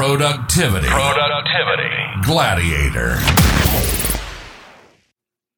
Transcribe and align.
Productivity. 0.00 0.88
Productivity. 0.88 1.90
Gladiator. 2.22 3.18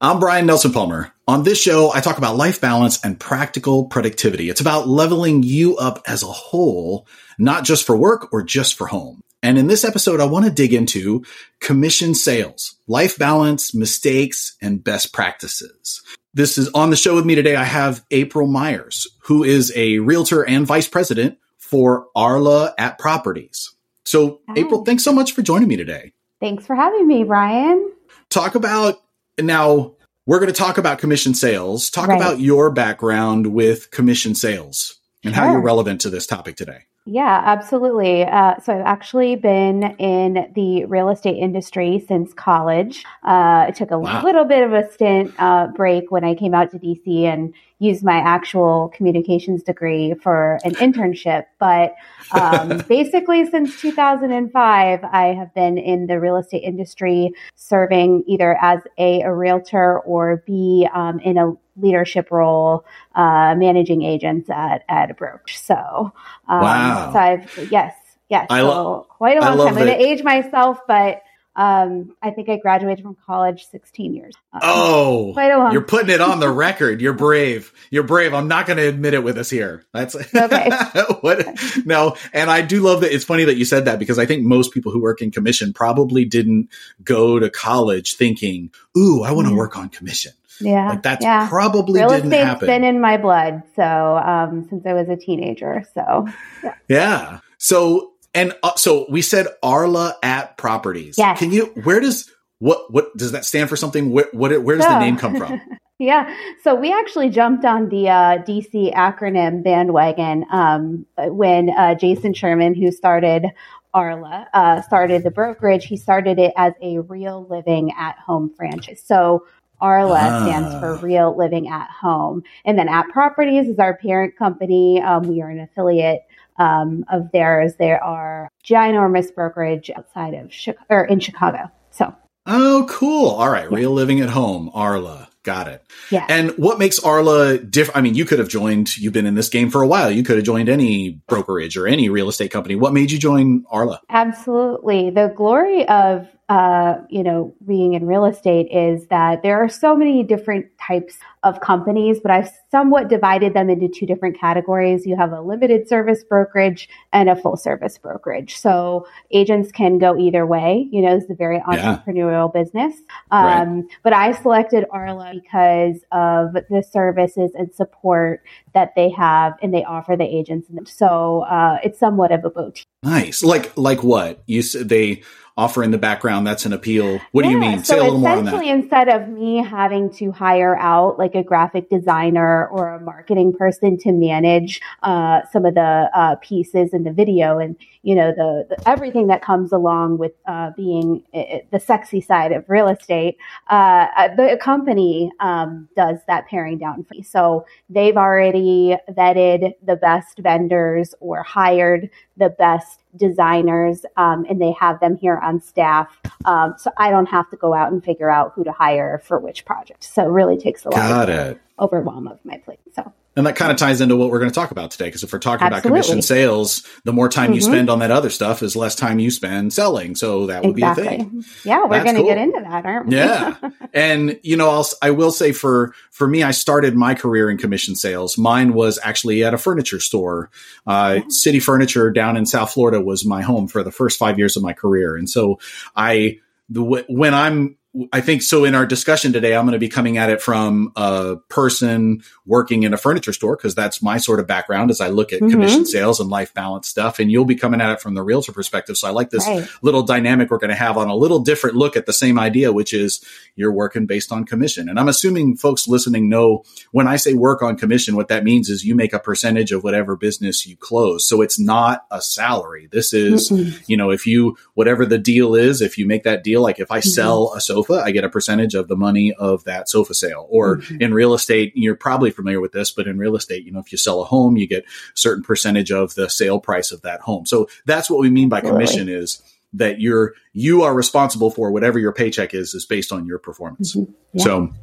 I'm 0.01 0.19
Brian 0.19 0.47
Nelson 0.47 0.73
Palmer. 0.73 1.13
On 1.29 1.45
this 1.45 1.63
show, 1.63 1.93
I 1.95 2.01
talk 2.01 2.19
about 2.19 2.35
life 2.35 2.61
balance 2.61 3.05
and 3.05 3.21
practical 3.21 3.85
productivity. 3.85 4.51
It's 4.51 4.61
about 4.61 4.89
leveling 4.89 5.45
you 5.45 5.77
up 5.77 6.03
as 6.09 6.25
a 6.25 6.27
whole, 6.27 7.07
not 7.39 7.63
just 7.63 7.87
for 7.87 7.97
work 7.97 8.33
or 8.33 8.43
just 8.43 8.75
for 8.75 8.89
home. 8.89 9.21
And 9.45 9.59
in 9.59 9.69
this 9.69 9.85
episode, 9.85 10.19
I 10.19 10.25
want 10.25 10.45
to 10.45 10.51
dig 10.51 10.75
into 10.75 11.25
commission 11.61 12.13
sales, 12.13 12.75
life 12.89 13.17
balance, 13.17 13.73
mistakes, 13.73 14.57
and 14.61 14.83
best 14.83 15.13
practices. 15.13 16.03
This 16.35 16.59
is 16.59 16.69
on 16.71 16.91
the 16.91 16.97
show 16.97 17.15
with 17.15 17.25
me 17.25 17.37
today. 17.37 17.55
I 17.55 17.63
have 17.63 18.05
April 18.11 18.49
Myers, 18.49 19.07
who 19.21 19.45
is 19.45 19.73
a 19.77 20.01
realtor 20.01 20.43
and 20.43 20.67
vice 20.67 20.89
president 20.89 21.39
for 21.59 22.09
RLAH 22.17 22.73
at 22.77 22.99
Properties. 22.99 23.73
So. 24.05 24.41
April, 24.57 24.85
thanks 24.85 25.05
so 25.05 25.13
much 25.13 25.33
for 25.33 25.43
joining 25.43 25.69
me 25.69 25.77
today. 25.77 26.13
Thanks 26.41 26.67
for 26.67 26.75
having 26.75 27.07
me, 27.07 27.25
Brian. 27.25 27.93
Talk 28.29 28.55
about 28.55 29.01
now, 29.39 29.95
we're 30.27 30.39
going 30.39 30.53
to 30.53 30.59
talk 30.59 30.79
about 30.79 30.99
commission 30.99 31.35
sales. 31.35 31.91
Talk 31.91 32.09
right. 32.09 32.17
about 32.17 32.41
your 32.41 32.71
background 32.71 33.49
with 33.49 33.91
commission 33.91 34.35
sales 34.35 34.99
and 35.25 35.35
sure. 35.35 35.45
how 35.45 35.53
you're 35.53 35.63
relevant 35.63 36.01
to 36.03 36.11
this 36.11 36.27
topic 36.27 36.57
today. 36.57 36.85
Yeah, 37.05 37.43
absolutely. 37.45 38.25
Uh, 38.25 38.61
so 38.61 38.75
I've 38.75 38.87
actually 38.87 39.35
been 39.35 39.83
in 39.99 40.53
the 40.55 40.85
real 40.85 41.09
estate 41.09 41.37
industry 41.37 42.05
since 42.07 42.33
college. 42.33 43.05
Uh, 43.27 43.67
I 43.67 43.73
took 43.75 43.91
a 43.91 43.99
wow. 43.99 44.23
little 44.23 44.45
bit 44.45 44.63
of 44.63 44.73
a 44.73 44.89
stint 44.93 45.35
uh, 45.39 45.67
break 45.69 46.13
when 46.13 46.23
I 46.23 46.37
came 46.37 46.55
out 46.55 46.71
to 46.71 46.79
DC 46.79 47.25
and 47.25 47.55
used 47.83 48.05
my 48.05 48.19
actual 48.19 48.91
communications 48.95 49.63
degree 49.65 50.15
for 50.23 50.59
an 50.65 50.75
internship. 50.77 51.47
But 51.59 51.95
um, 52.31 52.79
basically, 52.89 53.45
since 53.51 53.81
2005, 53.81 55.01
I 55.05 55.27
have 55.35 55.53
been 55.55 55.79
in 55.79 56.07
the 56.07 56.21
real 56.21 56.37
estate 56.37 56.63
industry, 56.63 57.33
serving 57.57 58.25
either 58.29 58.57
as 58.61 58.81
a, 58.99 59.23
a 59.23 59.35
realtor 59.35 59.99
or 59.99 60.43
B 60.47 60.89
um, 60.95 61.19
in 61.21 61.39
a 61.39 61.55
leadership 61.77 62.31
role, 62.31 62.85
uh, 63.15 63.55
managing 63.57 64.03
agents 64.03 64.49
at 64.49 64.85
at 64.89 65.11
a 65.11 65.15
brokerage. 65.15 65.59
So, 65.59 66.13
um, 66.49 66.61
wow. 66.61 67.11
So 67.13 67.19
I've 67.19 67.73
yes, 67.73 67.95
yes, 68.29 68.47
I 68.49 68.63
lo- 68.63 69.03
so 69.03 69.07
quite 69.09 69.39
a 69.39 69.41
long 69.41 69.59
time. 69.59 69.69
I'm 69.69 69.75
going 69.75 69.99
to 69.99 70.07
age 70.07 70.23
myself, 70.23 70.79
but 70.87 71.23
um, 71.55 72.17
I 72.23 72.31
think 72.31 72.49
I 72.49 72.57
graduated 72.57 73.05
from 73.05 73.17
college 73.27 73.67
16 73.71 74.15
years. 74.15 74.35
Um, 74.55 74.61
oh, 74.63 75.31
quite 75.35 75.51
a 75.51 75.59
long. 75.59 75.73
You're 75.73 75.83
putting 75.83 76.09
it 76.09 76.21
on 76.23 76.41
the 76.41 76.51
record. 76.51 77.03
You're 77.03 77.13
brave. 77.13 77.73
You're 77.91 78.05
brave. 78.05 78.33
I'm 78.33 78.49
not 78.49 78.67
going 78.67 78.79
to 78.79 78.89
admit 78.89 79.13
it 79.13 79.23
with 79.23 79.37
us 79.37 79.51
here. 79.51 79.85
That's 79.93 80.15
okay. 80.35 80.71
what? 81.21 81.47
No, 81.85 82.17
and 82.33 82.51
I 82.51 82.63
do 82.63 82.81
love 82.81 83.03
that. 83.03 83.13
It's 83.13 83.25
funny 83.25 83.45
that 83.45 83.57
you 83.57 83.67
said 83.67 83.85
that 83.85 83.99
because 83.99 84.19
I 84.19 84.25
think 84.25 84.45
most 84.45 84.73
people 84.73 84.93
who 84.93 85.01
work 85.01 85.21
in 85.21 85.31
commission 85.31 85.75
probably 85.75 86.25
didn't 86.25 86.71
go 87.05 87.39
to 87.39 87.51
college 87.51 88.15
thinking, 88.15 88.71
"Ooh, 88.97 89.23
I 89.23 89.33
want 89.33 89.49
to 89.49 89.55
work 89.55 89.77
on 89.77 89.91
commission." 89.91 90.33
Yeah, 90.59 90.91
like 90.91 91.03
that's 91.03 91.25
yeah. 91.25 91.49
probably 91.49 92.01
real 92.01 92.09
didn't 92.09 92.27
estate's 92.27 92.45
happen. 92.45 92.67
been 92.67 92.85
in 92.85 93.01
my 93.01 93.19
blood, 93.19 93.63
so 93.77 93.83
um, 93.83 94.67
since 94.71 94.87
I 94.87 94.95
was 94.95 95.09
a 95.09 95.17
teenager. 95.17 95.85
So 95.95 96.29
yeah. 96.63 96.75
yeah. 96.89 97.41
So 97.59 98.12
and 98.35 98.55
uh, 98.63 98.75
so 98.77 99.07
we 99.09 99.23
said 99.23 99.47
RLAH 99.63 100.15
at 100.23 100.57
Properties. 100.57 101.17
Yes. 101.19 101.39
Can 101.39 101.53
you? 101.53 101.67
Where 101.83 102.01
does 102.01 102.31
what 102.59 102.93
what 102.93 103.17
does 103.17 103.33
that 103.33 103.45
stand 103.45 103.69
for? 103.69 103.77
Something? 103.77 104.11
What, 104.11 104.33
what 104.33 104.63
where 104.63 104.77
does 104.77 104.87
the 104.87 104.99
name 104.99 105.17
come 105.17 105.37
from? 105.37 105.61
yeah. 105.99 106.35
So 106.63 106.75
we 106.75 106.93
actually 106.93 107.31
jumped 107.31 107.65
on 107.65 107.89
the 107.89 108.09
uh, 108.09 108.39
DC 108.39 108.95
acronym 108.95 109.63
bandwagon 109.63 110.47
um, 110.51 111.07
when 111.19 111.71
uh, 111.71 111.95
Jason 111.95 112.35
Sherman, 112.35 112.75
who 112.75 112.91
started 112.91 113.47
RLAH, 113.95 114.47
uh, 114.55 114.83
started 114.83 115.23
the 115.23 115.31
brokerage. 115.31 115.87
He 115.87 115.97
started 115.97 116.39
it 116.39 116.53
as 116.57 116.73
a 116.81 117.01
real 117.01 117.47
living 117.51 117.93
at 117.99 118.17
home 118.19 118.53
franchise. 118.57 119.03
So 119.05 119.45
RLAH 119.83 120.31
ah. 120.31 120.45
stands 120.45 120.75
for 120.79 120.97
Real 121.05 121.37
Living 121.37 121.69
at 121.69 121.91
Home. 121.91 122.45
And 122.65 122.79
then 122.79 122.89
At 122.89 123.09
Properties 123.09 123.67
is 123.67 123.81
our 123.81 123.97
parent 123.97 124.37
company. 124.37 125.03
Um, 125.03 125.25
we 125.25 125.43
are 125.43 125.51
an 125.51 125.59
affiliate 125.59 126.23
um, 126.63 127.05
of 127.11 127.33
theirs. 127.33 127.75
There 127.79 128.03
are 128.03 128.49
ginormous 128.65 129.35
brokerage 129.35 129.91
outside 129.91 130.35
of 130.35 130.53
Chicago 130.53 130.85
or 130.89 131.05
in 131.05 131.21
Chicago. 131.21 131.71
So. 131.91 132.15
Oh, 132.47 132.87
cool. 132.89 133.31
All 133.31 133.51
right. 133.51 133.71
Yeah. 133.71 133.77
Real 133.77 133.93
living 133.93 134.21
at 134.21 134.29
home, 134.29 134.71
RLAH. 134.75 135.29
Got 135.45 135.67
it. 135.67 135.85
Yeah. 136.11 136.25
And 136.29 136.53
what 136.53 136.79
makes 136.79 137.01
RLAH 137.01 137.69
different? 137.69 137.97
I 137.97 138.01
mean, 138.01 138.15
you 138.15 138.25
could 138.25 138.39
have 138.39 138.49
joined, 138.49 138.97
you've 138.97 139.13
been 139.13 139.27
in 139.27 139.35
this 139.35 139.49
game 139.49 139.71
for 139.71 139.83
a 139.83 139.89
while. 139.89 140.09
You 140.11 140.23
could 140.23 140.37
have 140.37 140.45
joined 140.45 140.69
any 140.69 141.21
brokerage 141.29 141.77
or 141.77 141.89
any 141.89 142.09
real 142.09 142.29
estate 142.29 142.53
company. 142.53 142.77
What 142.77 142.93
made 142.93 143.11
you 143.11 143.19
join 143.19 143.65
RLAH? 143.65 143.99
Absolutely. 144.09 145.11
The 145.11 145.33
glory 145.37 145.87
of 145.89 146.29
uh, 146.53 147.01
you 147.09 147.23
know, 147.23 147.55
being 147.67 147.95
in 147.95 148.07
real 148.07 148.27
estate 148.27 148.69
is 148.71 149.07
that 149.07 149.43
there 149.43 149.57
are 149.65 149.71
so 149.71 149.97
many 149.97 150.23
different 150.23 150.67
types 150.79 151.17
of 151.45 151.63
companies, 151.63 152.21
but 152.21 152.31
I've 152.31 152.51
somewhat 152.71 153.09
divided 153.09 153.55
them 153.55 153.71
into 153.71 153.89
two 153.89 154.05
different 154.05 154.39
categories. 154.39 155.07
You 155.07 155.17
have 155.17 155.33
a 155.33 155.41
limited 155.41 155.89
service 155.89 156.23
brokerage 156.23 156.91
and 157.11 157.31
a 157.31 157.37
full 157.37 157.57
service 157.57 157.97
brokerage. 157.97 158.59
So 158.59 159.07
agents 159.31 159.73
can 159.73 159.97
go 159.97 160.19
either 160.19 160.45
way. 160.45 160.89
You 160.93 161.01
know, 161.01 161.17
it's 161.17 161.31
a 161.31 161.35
very 161.35 161.59
entrepreneurial 161.61 162.53
yeah. 162.55 162.63
business. 162.63 162.97
Um, 163.31 163.47
right. 163.47 163.85
But 164.03 164.13
I 164.13 164.33
selected 164.33 164.85
RLAH 164.93 165.43
because 165.43 166.05
of 166.13 166.53
the 166.53 166.83
services 166.83 167.53
and 167.55 167.73
support 167.73 168.43
that 168.75 168.95
they 168.95 169.09
have 169.09 169.55
and 169.63 169.73
they 169.73 169.85
offer 169.85 170.17
the 170.19 170.25
agents. 170.25 170.69
So 170.85 171.45
uh, 171.45 171.79
it's 171.83 171.99
somewhat 171.99 172.31
of 172.31 172.45
a 172.45 172.51
boutique. 172.51 172.85
Nice. 173.03 173.43
Like 173.43 173.77
like 173.77 174.05
what 174.05 174.43
you 174.47 174.63
said 174.63 174.89
they 174.89 175.23
offer 175.57 175.83
in 175.83 175.91
the 175.91 175.99
background 175.99 176.47
that's 176.47 176.65
an 176.65 176.73
appeal. 176.73 177.21
What 177.33 177.45
yeah, 177.45 177.51
do 177.51 177.55
you 177.55 177.61
mean? 177.61 177.85
So 177.85 177.95
Say 177.95 177.99
a 177.99 178.03
little 178.05 178.19
more 178.19 178.31
on 178.31 178.45
that. 178.45 178.65
Instead 178.65 179.09
of 179.09 179.29
me 179.29 179.63
having 179.63 180.11
to 180.15 180.33
hire 180.33 180.77
out 180.77 181.19
like 181.19 181.35
a 181.35 181.43
graphic 181.43 181.91
designer 181.91 182.69
or 182.69 182.89
a 182.89 183.01
marketing 183.01 183.53
person 183.53 183.99
to 183.99 184.13
manage 184.13 184.81
uh, 185.03 185.43
some 185.53 185.67
of 185.67 185.75
the 185.75 186.11
uh, 186.15 186.37
pieces 186.37 186.93
in 186.93 187.05
the 187.05 187.13
video 187.13 187.59
and 187.59 187.77
you 188.03 188.15
know 188.15 188.33
the, 188.33 188.67
the 188.69 188.89
everything 188.89 189.29
that 189.29 189.43
comes 189.43 189.73
along 189.73 190.19
with 190.19 190.33
uh, 190.47 190.71
being 190.77 191.23
it, 191.33 191.71
the 191.71 191.79
sexy 191.79 192.21
side 192.21 192.53
of 192.53 192.65
real 192.69 192.89
estate, 192.89 193.37
uh, 193.71 194.07
uh, 194.17 194.35
the 194.35 194.59
company 194.61 195.31
um, 195.41 195.89
does 195.97 196.19
that 196.27 196.47
paring 196.49 196.79
down 196.79 197.05
for 197.05 197.15
me. 197.15 197.23
So 197.23 197.67
they've 197.89 198.17
already 198.17 198.97
vetted 199.11 199.75
the 199.85 199.97
best 199.97 200.39
vendors 200.39 201.15
or 201.21 201.43
hired 201.43 202.11
the 202.37 202.49
best 202.49 203.02
designers 203.17 204.05
um, 204.17 204.47
and 204.49 204.61
they 204.61 204.73
have 204.73 205.01
them 205.01 205.17
here 205.17 205.37
on 205.37 205.61
staff. 205.61 206.19
Um, 206.45 206.75
so 206.79 206.91
I 206.97 207.11
don't 207.11 207.27
have 207.27 207.49
to 207.51 207.57
go 207.57 207.75
out 207.75 207.93
and 207.93 208.03
figure 208.03 208.31
out 208.31 208.53
who 208.55 208.65
to 208.65 208.73
hire 208.73 209.21
for 209.25 209.39
which 209.39 209.65
project. 209.65 210.05
So 210.05 210.25
it 210.25 210.29
really 210.31 210.59
takes 210.59 210.85
a 210.85 210.91
lot 210.91 210.97
Got 210.97 211.31
of 211.31 211.35
it. 211.35 211.61
overwhelm 211.79 212.27
of 212.29 212.39
my 212.45 212.59
plate. 212.59 212.81
So 212.95 213.13
and 213.35 213.47
that 213.47 213.57
kind 213.57 213.73
of 213.73 213.79
ties 213.79 214.01
into 214.01 214.17
what 214.17 214.31
we're 214.31 214.39
going 214.39 214.51
to 214.51 214.55
talk 214.55 214.71
about 214.71 214.91
today. 214.91 215.07
Because 215.07 215.23
if 215.23 215.33
we're 215.33 215.39
talking 215.39 215.67
Absolutely. 215.67 215.89
about 215.89 216.03
commission 216.03 216.23
sales, 216.23 216.87
the 217.05 217.13
more 217.13 217.29
time 217.29 217.47
mm-hmm. 217.47 217.55
you 217.55 217.61
spend 217.63 217.89
on 217.89 218.01
that 218.01 218.11
other 218.11 218.29
stuff 218.29 218.63
is 218.63 218.77
less 218.77 218.95
time 218.95 219.19
you 219.19 219.31
spend 219.31 219.73
selling. 219.73 220.15
So 220.15 220.47
that 220.47 220.63
would 220.65 220.73
exactly. 220.73 221.05
be 221.05 221.09
a 221.09 221.19
thing. 221.19 221.45
Yeah, 221.65 221.85
we're 221.85 222.03
going 222.05 222.17
to 222.17 222.21
cool. 222.21 222.27
get 222.27 222.39
into 222.39 222.61
that, 222.61 222.85
aren't 222.85 223.07
we? 223.09 223.17
yeah. 223.17 223.57
And, 223.95 224.41
you 224.43 224.57
know, 224.57 224.71
I'll, 224.71 224.87
I 225.03 225.11
will 225.11 225.31
say 225.31 225.53
for, 225.53 225.95
for 226.11 226.27
me, 226.27 226.43
I 226.43 226.53
started 226.53 226.95
my 226.95 227.15
career 227.15 227.51
in 227.51 227.59
commission 227.59 227.95
sales. 227.95 228.39
Mine 228.39 228.73
was 228.73 228.99
actually 229.03 229.45
at 229.45 229.53
a 229.53 229.59
furniture 229.59 230.01
store. 230.01 230.51
Uh, 230.87 231.19
yeah. 231.19 231.25
City 231.29 231.61
Furniture 231.61 232.11
down 232.11 232.39
in 232.39 232.47
South 232.47 232.73
Florida 232.73 233.03
was 233.03 233.27
my 233.27 233.43
home 233.43 233.69
for 233.69 233.83
the 233.83 233.93
first 233.93 234.19
five 234.19 234.39
years 234.39 234.57
of 234.57 234.63
my 234.63 234.73
career. 234.73 235.15
And 235.15 235.29
so 235.29 235.59
I, 235.95 236.39
the, 236.71 236.83
when 236.83 237.35
I'm 237.35 237.77
I 238.11 238.23
think 238.23 238.41
so. 238.41 238.65
In 238.65 238.75
our 238.75 238.87
discussion 238.87 239.35
today, 239.35 239.55
I'm 239.55 239.67
going 239.67 239.75
to 239.75 239.79
be 239.79 239.91
coming 239.91 240.17
at 240.17 240.31
it 240.31 240.41
from 240.41 240.93
a 240.97 241.37
person 241.51 242.23
working 242.47 242.85
in 242.85 242.95
a 242.95 242.97
furniture 242.97 243.35
store 243.35 243.55
because 243.55 243.75
that's 243.75 244.03
my 244.03 244.17
sort 244.17 244.41
of 244.41 244.47
background 244.47 244.91
as 244.91 245.03
I 245.03 245.09
look 245.09 245.31
at 245.31 245.41
mm-hmm. 245.41 245.51
commission 245.51 245.85
sales 245.85 246.19
and 246.19 246.31
life 246.31 246.55
balance 246.55 246.89
stuff. 246.89 247.19
And 247.19 247.31
you'll 247.31 247.45
be 247.45 247.55
coming 247.55 247.83
at 247.83 247.93
it 247.93 248.01
from 248.01 248.15
the 248.15 248.23
realtor 248.23 248.53
perspective. 248.53 248.97
So 248.97 249.09
I 249.09 249.11
like 249.11 249.29
this 249.29 249.47
right. 249.47 249.69
little 249.83 250.03
dynamic 250.03 250.51
we're 250.51 250.57
going 250.57 250.71
to 250.71 250.75
have 250.75 250.97
on 250.97 251.09
a 251.09 251.15
little 251.15 251.41
different 251.41 251.77
look 251.77 251.95
at 251.95 252.07
the 252.07 252.15
same 252.15 252.39
idea, 252.39 252.73
which 252.73 252.95
is 252.95 253.23
you're 253.57 253.73
working 253.73 254.07
based 254.07 254.33
on 254.33 254.47
commission. 254.47 254.89
And 254.89 254.99
I'm 254.99 255.09
assuming 255.09 255.57
folks 255.57 255.87
listening 255.87 256.31
know 256.31 256.65
when 256.93 257.07
I 257.07 257.17
say 257.17 257.35
work 257.35 257.61
on 257.61 257.77
commission, 257.77 258.17
what 258.17 258.29
that 258.29 258.43
means 258.43 258.71
is 258.71 258.87
you 258.87 258.95
make 258.95 259.13
a 259.13 259.19
percentage 259.19 259.71
of 259.71 259.85
whatever 259.85 260.17
business 260.17 260.67
you 260.67 260.79
close. 260.79 261.29
So 261.29 261.43
it's 261.43 261.61
not 261.61 262.07
a 262.11 262.23
salary. 262.23 262.89
This 262.91 263.13
is, 263.13 263.51
mm-hmm. 263.51 263.83
you 263.87 263.99
know, 263.99 264.11
if 264.11 264.27
you, 264.27 264.57
whatever 264.73 265.05
the 265.05 265.19
deal 265.19 265.55
is, 265.55 265.83
if 265.83 265.99
you 265.99 266.07
make 266.07 266.23
that 266.23 266.43
deal, 266.43 266.63
like 266.63 266.81
if 266.81 266.91
I 266.91 267.01
mm-hmm. 267.01 267.09
sell 267.11 267.53
a 267.53 267.61
sofa, 267.61 267.82
sofa, 267.83 268.03
I 268.05 268.11
get 268.11 268.25
a 268.25 268.29
percentage 268.29 268.75
of 268.75 268.89
the 268.89 268.97
money 268.97 269.33
of 269.33 269.65
that 269.65 269.89
sofa 269.89 270.15
sale. 270.15 270.47
Or 270.51 270.79
mm-hmm. 270.79 271.01
in 271.01 271.15
real 271.15 271.35
estate, 271.35 271.73
you're 271.75 271.97
probably 271.97 272.31
familiar 272.31 272.61
with 272.61 272.73
this, 272.73 272.91
but 272.91 273.07
in 273.07 273.19
real 273.19 273.37
estate, 273.37 273.65
you 273.65 273.73
know, 273.73 273.81
if 273.81 273.93
you 273.93 273.99
sell 273.99 274.21
a 274.21 274.25
home, 274.25 274.57
you 274.57 274.67
get 274.67 274.85
a 274.85 274.89
certain 275.15 275.43
percentage 275.43 275.91
of 275.91 276.15
the 276.15 276.29
sale 276.29 276.61
price 276.61 276.93
of 276.93 277.03
that 277.03 277.21
home. 277.21 277.47
So 277.47 277.69
that's 277.87 278.11
what 278.11 278.21
we 278.21 278.31
mean 278.31 278.49
by 278.49 278.61
commission 278.61 279.07
really? 279.07 279.19
is 279.19 279.43
that 279.75 280.01
you're 280.01 280.35
you 280.53 280.83
are 280.83 280.95
responsible 280.95 281.51
for 281.51 281.71
whatever 281.71 281.99
your 281.99 282.13
paycheck 282.13 282.53
is 282.53 282.75
is 282.75 282.85
based 282.85 283.11
on 283.11 283.27
your 283.27 283.39
performance. 283.39 283.97
Mm-hmm. 283.97 284.13
Yeah. 284.35 284.45
So 284.45 284.75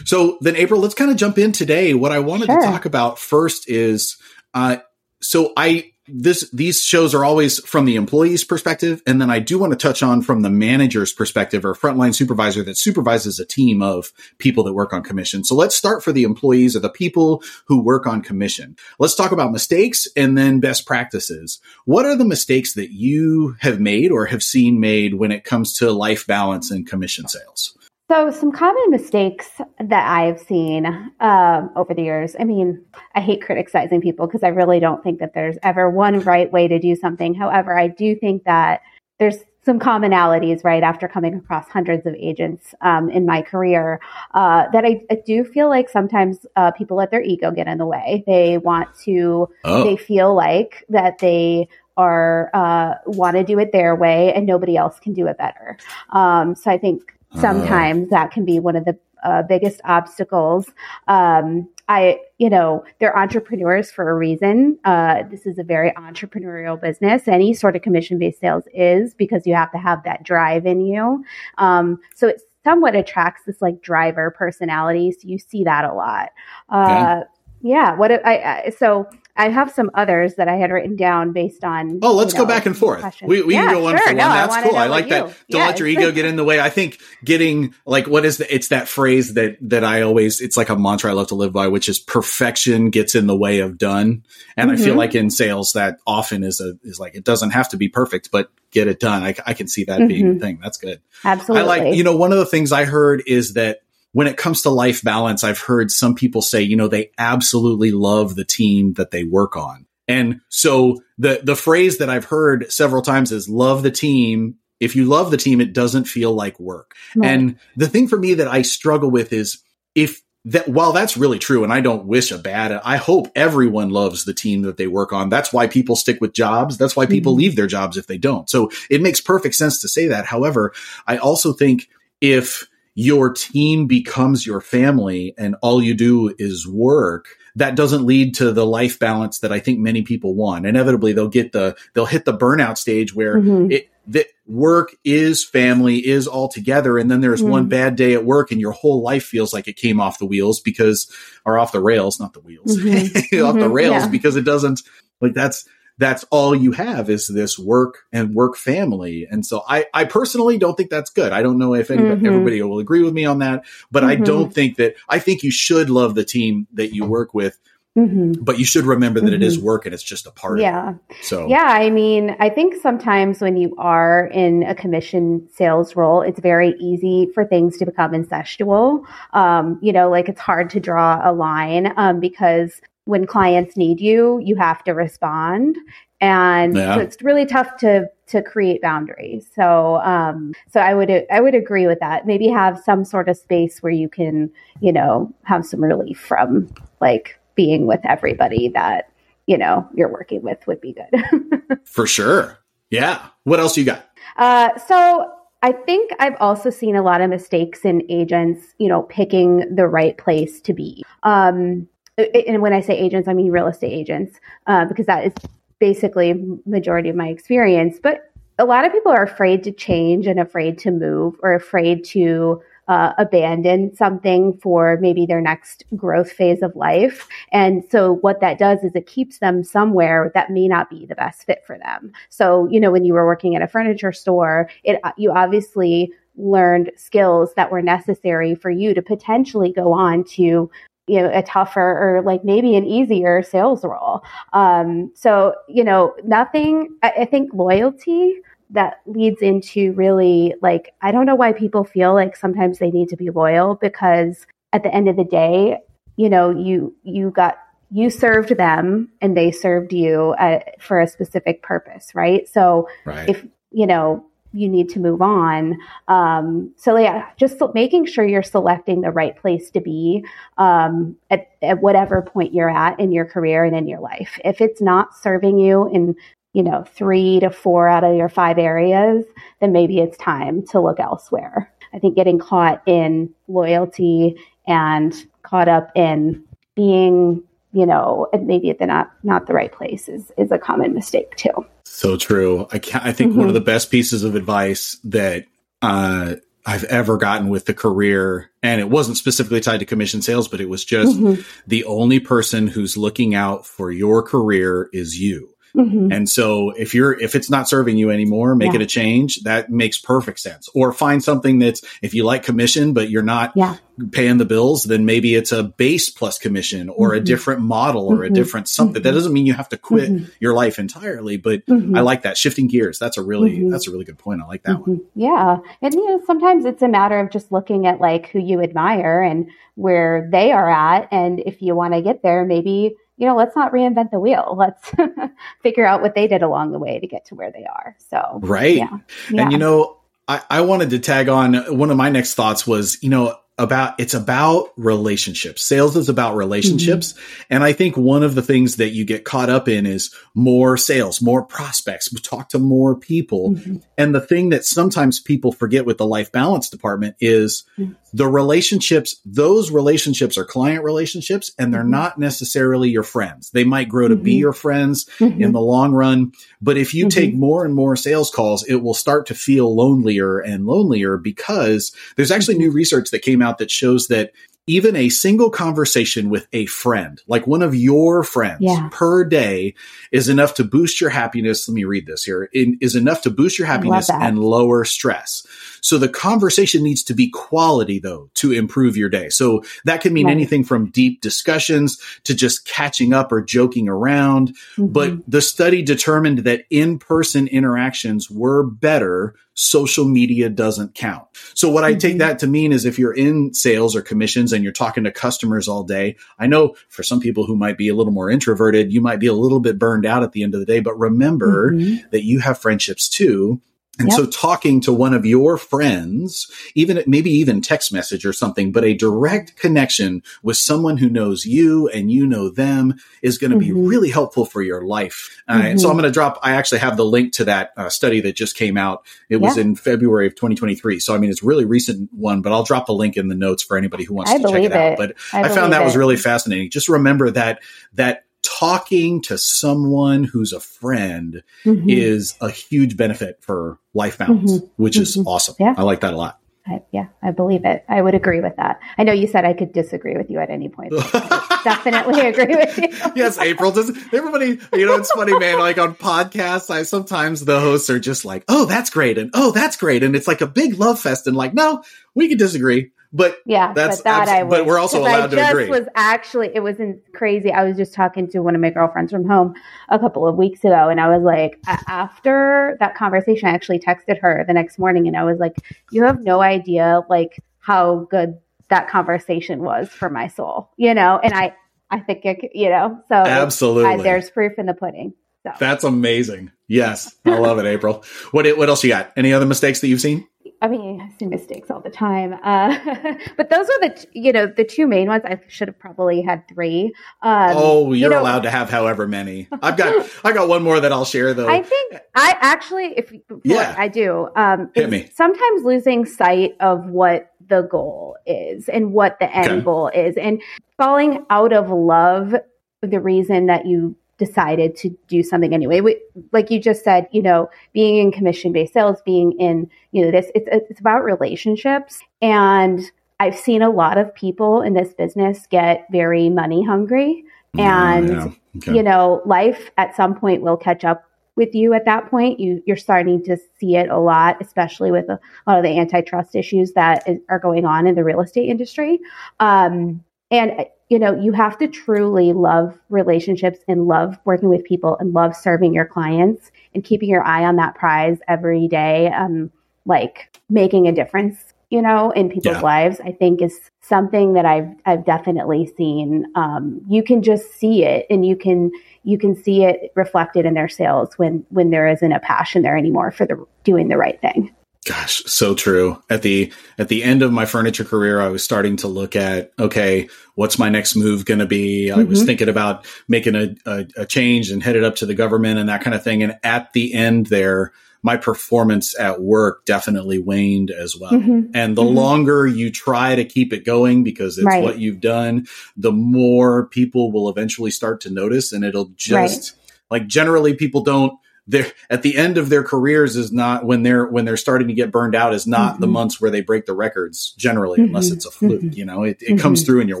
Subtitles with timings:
[0.04, 1.94] so then April, let's kind of jump in today.
[1.94, 2.60] What I wanted sure.
[2.60, 4.16] to talk about first is
[4.54, 4.76] uh
[5.20, 9.58] so I this these shows are always from the employee's perspective, and then I do
[9.58, 13.82] want to touch on from the manager's perspective or frontline supervisor that supervises a team
[13.82, 15.44] of people that work on commission.
[15.44, 18.76] So let's start for the employees or the people who work on commission.
[18.98, 21.60] Let's talk about mistakes and then best practices.
[21.84, 25.74] What are the mistakes that you have made or have seen made when it comes
[25.74, 27.76] to life balance and commission sales?
[28.12, 29.48] So, some common mistakes
[29.78, 30.84] that I've seen
[31.20, 32.36] um, over the years.
[32.38, 36.20] I mean, I hate criticizing people because I really don't think that there's ever one
[36.20, 37.32] right way to do something.
[37.32, 38.82] However, I do think that
[39.18, 43.98] there's some commonalities, right, after coming across hundreds of agents um, in my career,
[44.34, 47.78] uh, that I, I, do feel like sometimes uh, people let their ego get in
[47.78, 48.24] the way.
[48.26, 49.84] They want to, oh.
[49.84, 51.66] they feel like that they
[51.96, 55.78] are uh, want to do it their way and nobody else can do it better.
[56.10, 60.70] Um, so I think sometimes that can be one of the uh, biggest obstacles.
[61.08, 64.78] Um, I, you know, they're entrepreneurs for a reason.
[64.84, 67.28] Uh, this is a very entrepreneurial business.
[67.28, 70.80] Any sort of commission based sales is because you have to have that drive in
[70.80, 71.24] you.
[71.58, 75.12] Um, so it somewhat attracts this like driver personality.
[75.12, 76.30] So you see that a lot.
[76.68, 77.28] Uh, okay.
[77.62, 77.96] Yeah.
[77.96, 82.00] What I, I so I have some others that I had written down based on.
[82.02, 83.02] Oh, let's you know, go back and forth.
[83.22, 84.08] We, we yeah, can go one sure.
[84.08, 84.16] for one.
[84.18, 84.76] No, That's cool.
[84.76, 85.24] I like that.
[85.24, 86.60] Don't yeah, let your ego get in the way.
[86.60, 90.58] I think getting like what is the, it's that phrase that that I always it's
[90.58, 93.60] like a mantra I love to live by, which is perfection gets in the way
[93.60, 94.24] of done.
[94.56, 94.74] And mm-hmm.
[94.74, 94.98] I feel mm-hmm.
[94.98, 98.30] like in sales that often is a is like it doesn't have to be perfect,
[98.30, 99.22] but get it done.
[99.22, 100.08] I, I can see that mm-hmm.
[100.08, 100.58] being the thing.
[100.62, 101.00] That's good.
[101.24, 101.62] Absolutely.
[101.62, 103.80] I like you know one of the things I heard is that
[104.12, 107.90] when it comes to life balance, I've heard some people say, you know, they absolutely
[107.90, 109.86] love the team that they work on.
[110.08, 114.56] And so the, the phrase that I've heard several times is love the team.
[114.80, 116.94] If you love the team, it doesn't feel like work.
[117.16, 117.30] Right.
[117.30, 119.62] And the thing for me that I struggle with is
[119.94, 123.90] if that while that's really true, and I don't wish a bad, I hope everyone
[123.90, 125.28] loves the team that they work on.
[125.28, 126.76] That's why people stick with jobs.
[126.76, 127.38] That's why people mm-hmm.
[127.38, 128.50] leave their jobs if they don't.
[128.50, 130.26] So it makes perfect sense to say that.
[130.26, 130.72] However,
[131.06, 131.88] I also think
[132.20, 138.34] if your team becomes your family and all you do is work, that doesn't lead
[138.36, 140.66] to the life balance that I think many people want.
[140.66, 143.70] Inevitably, they'll get the, they'll hit the burnout stage where mm-hmm.
[143.70, 146.98] it, that work is family is all together.
[146.98, 147.50] And then there's mm-hmm.
[147.50, 150.26] one bad day at work and your whole life feels like it came off the
[150.26, 151.10] wheels because,
[151.44, 153.44] or off the rails, not the wheels, mm-hmm.
[153.44, 153.72] off the mm-hmm.
[153.72, 154.08] rails yeah.
[154.08, 154.82] because it doesn't,
[155.20, 155.66] like that's,
[155.98, 159.26] that's all you have is this work and work family.
[159.30, 161.32] And so I, I personally don't think that's good.
[161.32, 162.26] I don't know if anybody, mm-hmm.
[162.26, 164.22] everybody will agree with me on that, but mm-hmm.
[164.22, 167.58] I don't think that, I think you should love the team that you work with.
[167.96, 168.42] Mm-hmm.
[168.42, 169.66] But you should remember that it is mm-hmm.
[169.66, 170.62] work and it's just a part of it.
[170.62, 170.94] yeah.
[171.20, 176.22] So, yeah, I mean, I think sometimes when you are in a commission sales role,
[176.22, 179.04] it's very easy for things to become incestual.
[179.34, 184.00] Um, you know, like it's hard to draw a line um, because when clients need
[184.00, 185.76] you, you have to respond.
[186.20, 186.94] And yeah.
[186.94, 189.48] so it's really tough to to create boundaries.
[189.54, 192.26] So um, so I would I would agree with that.
[192.26, 194.50] Maybe have some sort of space where you can,
[194.80, 199.10] you know, have some relief from like being with everybody that,
[199.46, 201.78] you know, you're working with would be good.
[201.84, 202.58] For sure.
[202.90, 203.26] Yeah.
[203.44, 204.08] What else you got?
[204.36, 205.30] Uh, so
[205.62, 209.86] I think I've also seen a lot of mistakes in agents, you know, picking the
[209.86, 211.04] right place to be.
[211.22, 215.32] Um, and when I say agents, I mean real estate agents, uh, because that is
[215.78, 216.34] basically
[216.66, 217.98] majority of my experience.
[218.02, 222.04] But a lot of people are afraid to change and afraid to move or afraid
[222.04, 227.26] to uh, abandon something for maybe their next growth phase of life.
[227.52, 231.14] And so what that does is it keeps them somewhere that may not be the
[231.14, 232.12] best fit for them.
[232.28, 236.90] So, you know, when you were working at a furniture store, it, you obviously learned
[236.96, 240.70] skills that were necessary for you to potentially go on to
[241.12, 246.14] you know a tougher or like maybe an easier sales role um, so you know
[246.24, 248.36] nothing I, I, think loyalty
[248.70, 253.10] that leads into really like i don't know why people feel like sometimes they need
[253.10, 255.76] to be loyal because at the end of the day
[256.16, 257.58] you know you you got
[257.90, 263.28] you served them and they served you uh, for a specific purpose right so right.
[263.28, 265.78] if you know you need to move on.
[266.08, 270.24] Um, so yeah, just making sure you're selecting the right place to be
[270.58, 274.38] um, at, at whatever point you're at in your career and in your life.
[274.44, 276.14] If it's not serving you in
[276.52, 279.24] you know three to four out of your five areas,
[279.60, 281.72] then maybe it's time to look elsewhere.
[281.94, 286.44] I think getting caught in loyalty and caught up in
[286.74, 287.42] being
[287.72, 291.34] you know maybe at the not not the right place is is a common mistake
[291.36, 291.66] too.
[291.94, 292.66] So true.
[292.72, 293.38] I can I think mm-hmm.
[293.38, 293.64] one of mm-hmm.
[293.64, 295.44] the best pieces of advice that
[295.82, 300.48] uh, I've ever gotten with the career, and it wasn't specifically tied to commission sales,
[300.48, 301.42] but it was just mm-hmm.
[301.66, 305.51] the only person who's looking out for your career is you.
[305.76, 306.12] Mm-hmm.
[306.12, 308.80] And so if you're, if it's not serving you anymore, make yeah.
[308.80, 309.42] it a change.
[309.44, 310.68] That makes perfect sense.
[310.74, 313.76] Or find something that's, if you like commission, but you're not yeah.
[314.10, 317.18] paying the bills, then maybe it's a base plus commission or mm-hmm.
[317.18, 318.24] a different model or mm-hmm.
[318.24, 319.02] a different something.
[319.02, 319.16] That mm-hmm.
[319.16, 320.30] doesn't mean you have to quit mm-hmm.
[320.40, 322.98] your life entirely, but I like that shifting gears.
[322.98, 324.42] That's a really, that's a really good point.
[324.42, 325.00] I like that one.
[325.14, 325.58] Yeah.
[325.80, 329.22] And you know, sometimes it's a matter of just looking at like who you admire
[329.22, 331.08] and where they are at.
[331.10, 334.54] And if you want to get there, maybe you know, let's not reinvent the wheel.
[334.56, 334.90] Let's
[335.62, 337.96] figure out what they did along the way to get to where they are.
[337.98, 338.76] So, right.
[338.76, 338.98] Yeah.
[339.30, 339.42] yeah.
[339.42, 343.02] And, you know, I, I wanted to tag on one of my next thoughts was,
[343.02, 345.62] you know, about it's about relationships.
[345.62, 347.12] Sales is about relationships.
[347.12, 347.42] Mm-hmm.
[347.50, 350.78] And I think one of the things that you get caught up in is more
[350.78, 353.50] sales, more prospects, talk to more people.
[353.50, 353.76] Mm-hmm.
[353.98, 357.92] And the thing that sometimes people forget with the life balance department is mm-hmm.
[358.14, 361.90] the relationships, those relationships are client relationships and they're mm-hmm.
[361.90, 363.50] not necessarily your friends.
[363.50, 364.40] They might grow to be mm-hmm.
[364.40, 365.42] your friends mm-hmm.
[365.42, 366.32] in the long run.
[366.62, 370.38] But if you take more and more sales calls, it will start to feel lonelier
[370.38, 374.32] and lonelier because there's actually new research that came out that shows that
[374.66, 378.88] even a single conversation with a friend, like one of your friends yeah.
[378.92, 379.74] per day
[380.12, 381.68] is enough to boost your happiness.
[381.68, 382.48] Let me read this here.
[382.52, 385.44] It is enough to boost your happiness and lower stress.
[385.82, 389.28] So the conversation needs to be quality though to improve your day.
[389.28, 390.32] So that can mean right.
[390.32, 394.56] anything from deep discussions to just catching up or joking around.
[394.76, 394.86] Mm-hmm.
[394.86, 399.34] But the study determined that in-person interactions were better.
[399.54, 401.26] Social media doesn't count.
[401.54, 401.82] So what.
[401.82, 402.18] I take mm-hmm.
[402.18, 405.66] that to mean is if you're in sales or commissions and you're talking to customers
[405.66, 409.00] all day, I know for some people who might be a little more introverted, you
[409.00, 411.72] might be a little bit burned out at the end of the day, but remember
[411.72, 412.08] mm-hmm.
[412.12, 413.60] that you have friendships too
[413.98, 414.16] and yep.
[414.16, 418.84] so talking to one of your friends, even maybe even text message or something, but
[418.84, 423.58] a direct connection with someone who knows you and you know them is going to
[423.58, 423.66] mm-hmm.
[423.66, 425.42] be really helpful for your life.
[425.46, 425.66] Uh, mm-hmm.
[425.66, 428.22] And so I'm going to drop, I actually have the link to that uh, study
[428.22, 429.04] that just came out.
[429.28, 430.98] It was in February of 2023.
[430.98, 433.62] So I mean, it's really recent one, but I'll drop the link in the notes
[433.62, 434.96] for anybody who wants I to check it, it, out.
[434.96, 435.84] But I, I found that it.
[435.84, 436.70] was really fascinating.
[436.70, 437.60] Just remember that,
[437.92, 441.88] that talking to someone who's a friend mm-hmm.
[441.88, 444.82] is a huge benefit for life balance, mm-hmm.
[444.82, 445.28] which is mm-hmm.
[445.28, 445.54] awesome.
[445.58, 445.74] Yeah.
[445.76, 446.38] I like that a lot.
[446.64, 447.84] I, yeah, I believe it.
[447.88, 448.80] I would agree with that.
[448.96, 450.92] I know you said I could disagree with you at any point.
[451.64, 452.88] definitely agree with you.
[453.16, 453.90] yes, April does.
[454.12, 455.58] Everybody, you know, it's funny, man.
[455.58, 459.50] Like on podcasts, I sometimes the hosts are just like, "Oh, that's great," and "Oh,
[459.50, 461.26] that's great," and it's like a big love fest.
[461.26, 461.82] And like, no,
[462.14, 462.92] we can disagree.
[463.12, 465.50] But yeah, that's but that abs- I would, but we're also allowed I to just
[465.50, 465.68] agree.
[465.68, 467.52] Was actually it wasn't crazy.
[467.52, 469.54] I was just talking to one of my girlfriends from home
[469.90, 474.18] a couple of weeks ago, and I was like, after that conversation, I actually texted
[474.20, 475.56] her the next morning, and I was like,
[475.90, 478.38] "You have no idea like how good
[478.68, 481.54] that conversation was for my soul, you know." And I,
[481.90, 485.12] I think it, you know, so absolutely, I, there's proof in the pudding.
[485.42, 485.50] So.
[485.58, 486.52] That's amazing.
[486.68, 488.04] Yes, I love it, April.
[488.30, 489.12] What what else you got?
[489.16, 490.26] Any other mistakes that you've seen?
[490.62, 492.34] I mean, I see mistakes all the time.
[492.34, 492.78] Uh,
[493.36, 495.24] but those are the, you know, the two main ones.
[495.26, 496.94] I should have probably had three.
[497.20, 499.48] Um, oh, you're you know, allowed to have however many.
[499.60, 501.48] I've got, I got one more that I'll share though.
[501.48, 504.28] I think I actually, if yeah, I do.
[504.36, 505.10] Um, Hit me.
[505.12, 509.64] Sometimes losing sight of what the goal is and what the end okay.
[509.64, 510.40] goal is, and
[510.78, 512.36] falling out of love.
[512.82, 515.80] The reason that you decided to do something anyway.
[515.80, 516.00] We,
[516.32, 520.10] like you just said, you know, being in commission based sales, being in, you know,
[520.10, 522.00] this, it's, it's about relationships.
[522.20, 522.80] And
[523.18, 527.24] I've seen a lot of people in this business get very money hungry.
[527.58, 528.74] And, yeah, okay.
[528.74, 531.04] you know, life at some point will catch up
[531.36, 532.38] with you at that point.
[532.38, 536.34] You, you're starting to see it a lot, especially with a, lot of the antitrust
[536.34, 539.00] issues that is, are going on in the real estate industry.
[539.40, 544.98] Um, and you know, you have to truly love relationships and love working with people
[545.00, 549.10] and love serving your clients and keeping your eye on that prize every day.
[549.10, 549.50] Um,
[549.86, 552.60] like making a difference, you know, in people's yeah.
[552.60, 556.26] lives, I think is something that I've I've definitely seen.
[556.34, 558.70] Um, you can just see it, and you can
[559.02, 562.76] you can see it reflected in their sales when when there isn't a passion there
[562.76, 564.54] anymore for the doing the right thing.
[564.84, 566.02] Gosh, so true.
[566.10, 569.52] At the at the end of my furniture career, I was starting to look at
[569.56, 571.88] okay, what's my next move going to be?
[571.88, 572.00] Mm-hmm.
[572.00, 572.26] I was mm-hmm.
[572.26, 575.82] thinking about making a, a, a change and headed up to the government and that
[575.82, 576.24] kind of thing.
[576.24, 577.72] And at the end there,
[578.02, 581.12] my performance at work definitely waned as well.
[581.12, 581.52] Mm-hmm.
[581.54, 581.94] And the mm-hmm.
[581.94, 584.64] longer you try to keep it going because it's right.
[584.64, 585.46] what you've done,
[585.76, 590.00] the more people will eventually start to notice and it'll just right.
[590.00, 591.16] like generally people don't
[591.52, 594.74] they're at the end of their careers is not when they're when they're starting to
[594.74, 595.82] get burned out is not mm-hmm.
[595.82, 597.88] the months where they break the records generally mm-hmm.
[597.88, 598.72] unless it's a fluke mm-hmm.
[598.72, 599.66] you know it, it comes mm-hmm.
[599.66, 600.00] through in your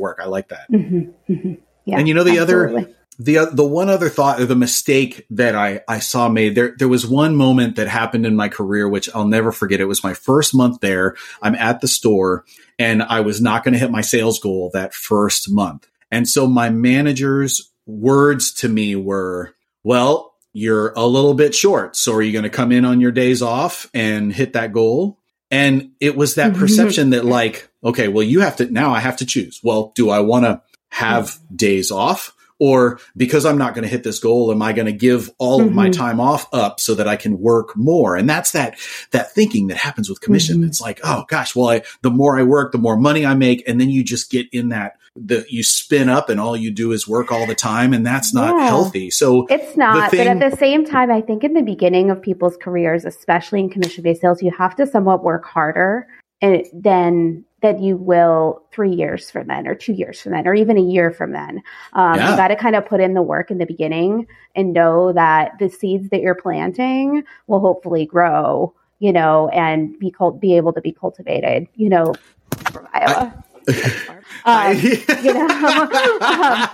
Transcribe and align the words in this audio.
work 0.00 0.18
i 0.20 0.26
like 0.26 0.48
that 0.48 0.70
mm-hmm. 0.70 1.32
Mm-hmm. 1.32 1.54
yeah, 1.84 1.98
and 1.98 2.08
you 2.08 2.14
know 2.14 2.24
the 2.24 2.38
absolutely. 2.38 2.82
other 2.82 2.94
the 3.18 3.50
the 3.52 3.66
one 3.66 3.88
other 3.88 4.08
thought 4.08 4.40
or 4.40 4.46
the 4.46 4.56
mistake 4.56 5.26
that 5.30 5.54
I 5.54 5.82
I 5.86 5.98
saw 5.98 6.28
made 6.28 6.54
there 6.54 6.74
there 6.78 6.88
was 6.88 7.06
one 7.06 7.36
moment 7.36 7.76
that 7.76 7.86
happened 7.86 8.26
in 8.26 8.34
my 8.34 8.48
career 8.48 8.88
which 8.88 9.08
I'll 9.14 9.26
never 9.26 9.52
forget. 9.52 9.80
It 9.80 9.84
was 9.84 10.02
my 10.02 10.14
first 10.14 10.54
month 10.54 10.80
there. 10.80 11.14
I'm 11.42 11.54
at 11.54 11.82
the 11.82 11.88
store 11.88 12.44
and 12.78 13.02
I 13.02 13.20
was 13.20 13.40
not 13.40 13.64
going 13.64 13.74
to 13.74 13.78
hit 13.78 13.90
my 13.90 14.00
sales 14.00 14.38
goal 14.38 14.70
that 14.72 14.94
first 14.94 15.50
month. 15.50 15.88
And 16.10 16.28
so 16.28 16.46
my 16.46 16.70
manager's 16.70 17.70
words 17.86 18.52
to 18.54 18.68
me 18.68 18.96
were, 18.96 19.54
"Well, 19.84 20.31
you're 20.52 20.92
a 20.94 21.06
little 21.06 21.34
bit 21.34 21.54
short. 21.54 21.96
So 21.96 22.14
are 22.14 22.22
you 22.22 22.32
going 22.32 22.44
to 22.44 22.50
come 22.50 22.72
in 22.72 22.84
on 22.84 23.00
your 23.00 23.12
days 23.12 23.42
off 23.42 23.88
and 23.94 24.32
hit 24.32 24.52
that 24.54 24.72
goal?" 24.72 25.18
And 25.50 25.90
it 26.00 26.16
was 26.16 26.36
that 26.36 26.54
perception 26.56 27.10
that 27.10 27.24
like, 27.24 27.68
okay, 27.84 28.08
well 28.08 28.22
you 28.22 28.40
have 28.40 28.56
to 28.56 28.70
now 28.70 28.92
I 28.92 29.00
have 29.00 29.18
to 29.18 29.26
choose. 29.26 29.60
Well, 29.62 29.92
do 29.94 30.10
I 30.10 30.20
want 30.20 30.44
to 30.44 30.62
have 30.90 31.38
days 31.54 31.90
off? 31.90 32.34
Or 32.58 33.00
because 33.16 33.44
I'm 33.44 33.58
not 33.58 33.74
going 33.74 33.82
to 33.82 33.88
hit 33.88 34.04
this 34.04 34.20
goal, 34.20 34.52
am 34.52 34.62
I 34.62 34.72
going 34.72 34.86
to 34.86 34.92
give 34.92 35.28
all 35.38 35.58
mm-hmm. 35.58 35.70
of 35.70 35.74
my 35.74 35.88
mm-hmm. 35.88 36.00
time 36.00 36.20
off 36.20 36.46
up 36.54 36.78
so 36.78 36.94
that 36.94 37.08
I 37.08 37.16
can 37.16 37.40
work 37.40 37.76
more? 37.76 38.14
And 38.14 38.30
that's 38.30 38.52
that, 38.52 38.78
that 39.10 39.32
thinking 39.32 39.66
that 39.66 39.78
happens 39.78 40.08
with 40.08 40.20
commission. 40.20 40.58
Mm-hmm. 40.58 40.68
It's 40.68 40.80
like, 40.80 41.00
oh 41.02 41.24
gosh, 41.26 41.56
well, 41.56 41.70
I, 41.70 41.82
the 42.02 42.10
more 42.10 42.38
I 42.38 42.44
work, 42.44 42.70
the 42.70 42.78
more 42.78 42.96
money 42.96 43.26
I 43.26 43.34
make. 43.34 43.68
And 43.68 43.80
then 43.80 43.90
you 43.90 44.04
just 44.04 44.30
get 44.30 44.46
in 44.52 44.68
that, 44.68 44.96
the, 45.14 45.44
you 45.48 45.62
spin 45.62 46.08
up 46.08 46.28
and 46.28 46.40
all 46.40 46.56
you 46.56 46.70
do 46.70 46.92
is 46.92 47.06
work 47.06 47.30
all 47.30 47.46
the 47.46 47.54
time. 47.54 47.92
And 47.92 48.04
that's 48.04 48.32
not 48.32 48.56
yeah. 48.56 48.66
healthy. 48.66 49.10
So 49.10 49.46
it's 49.48 49.76
not, 49.76 50.10
thing, 50.10 50.20
but 50.20 50.26
at 50.26 50.50
the 50.50 50.56
same 50.56 50.84
time, 50.84 51.10
I 51.10 51.20
think 51.20 51.44
in 51.44 51.52
the 51.52 51.62
beginning 51.62 52.10
of 52.10 52.22
people's 52.22 52.56
careers, 52.56 53.04
especially 53.04 53.60
in 53.60 53.70
commission 53.70 54.02
based 54.02 54.22
sales, 54.22 54.42
you 54.42 54.50
have 54.56 54.74
to 54.76 54.86
somewhat 54.86 55.22
work 55.22 55.44
harder 55.44 56.08
and 56.40 56.64
then 56.72 57.44
that 57.60 57.80
you 57.80 57.96
will 57.96 58.64
three 58.72 58.90
years 58.90 59.30
from 59.30 59.46
then 59.46 59.68
or 59.68 59.74
two 59.74 59.92
years 59.92 60.20
from 60.20 60.32
then 60.32 60.48
or 60.48 60.54
even 60.54 60.76
a 60.76 60.82
year 60.82 61.12
from 61.12 61.32
then. 61.32 61.62
Um, 61.92 62.16
yeah. 62.16 62.30
You 62.30 62.36
got 62.36 62.48
to 62.48 62.56
kind 62.56 62.74
of 62.74 62.84
put 62.84 63.00
in 63.00 63.14
the 63.14 63.22
work 63.22 63.50
in 63.50 63.58
the 63.58 63.66
beginning 63.66 64.26
and 64.56 64.72
know 64.72 65.12
that 65.12 65.52
the 65.60 65.68
seeds 65.68 66.08
that 66.10 66.20
you're 66.20 66.34
planting 66.34 67.22
will 67.46 67.60
hopefully 67.60 68.04
grow, 68.04 68.74
you 68.98 69.12
know, 69.12 69.48
and 69.50 69.96
be 69.98 70.10
cult- 70.10 70.40
be 70.40 70.56
able 70.56 70.72
to 70.72 70.80
be 70.80 70.92
cultivated, 70.92 71.68
you 71.76 71.88
know, 71.88 72.14
from 72.72 72.88
Iowa. 72.92 73.32
I, 73.36 73.51
um, 74.44 74.76
you 75.22 75.34
know, 75.34 75.46
um, 75.48 75.90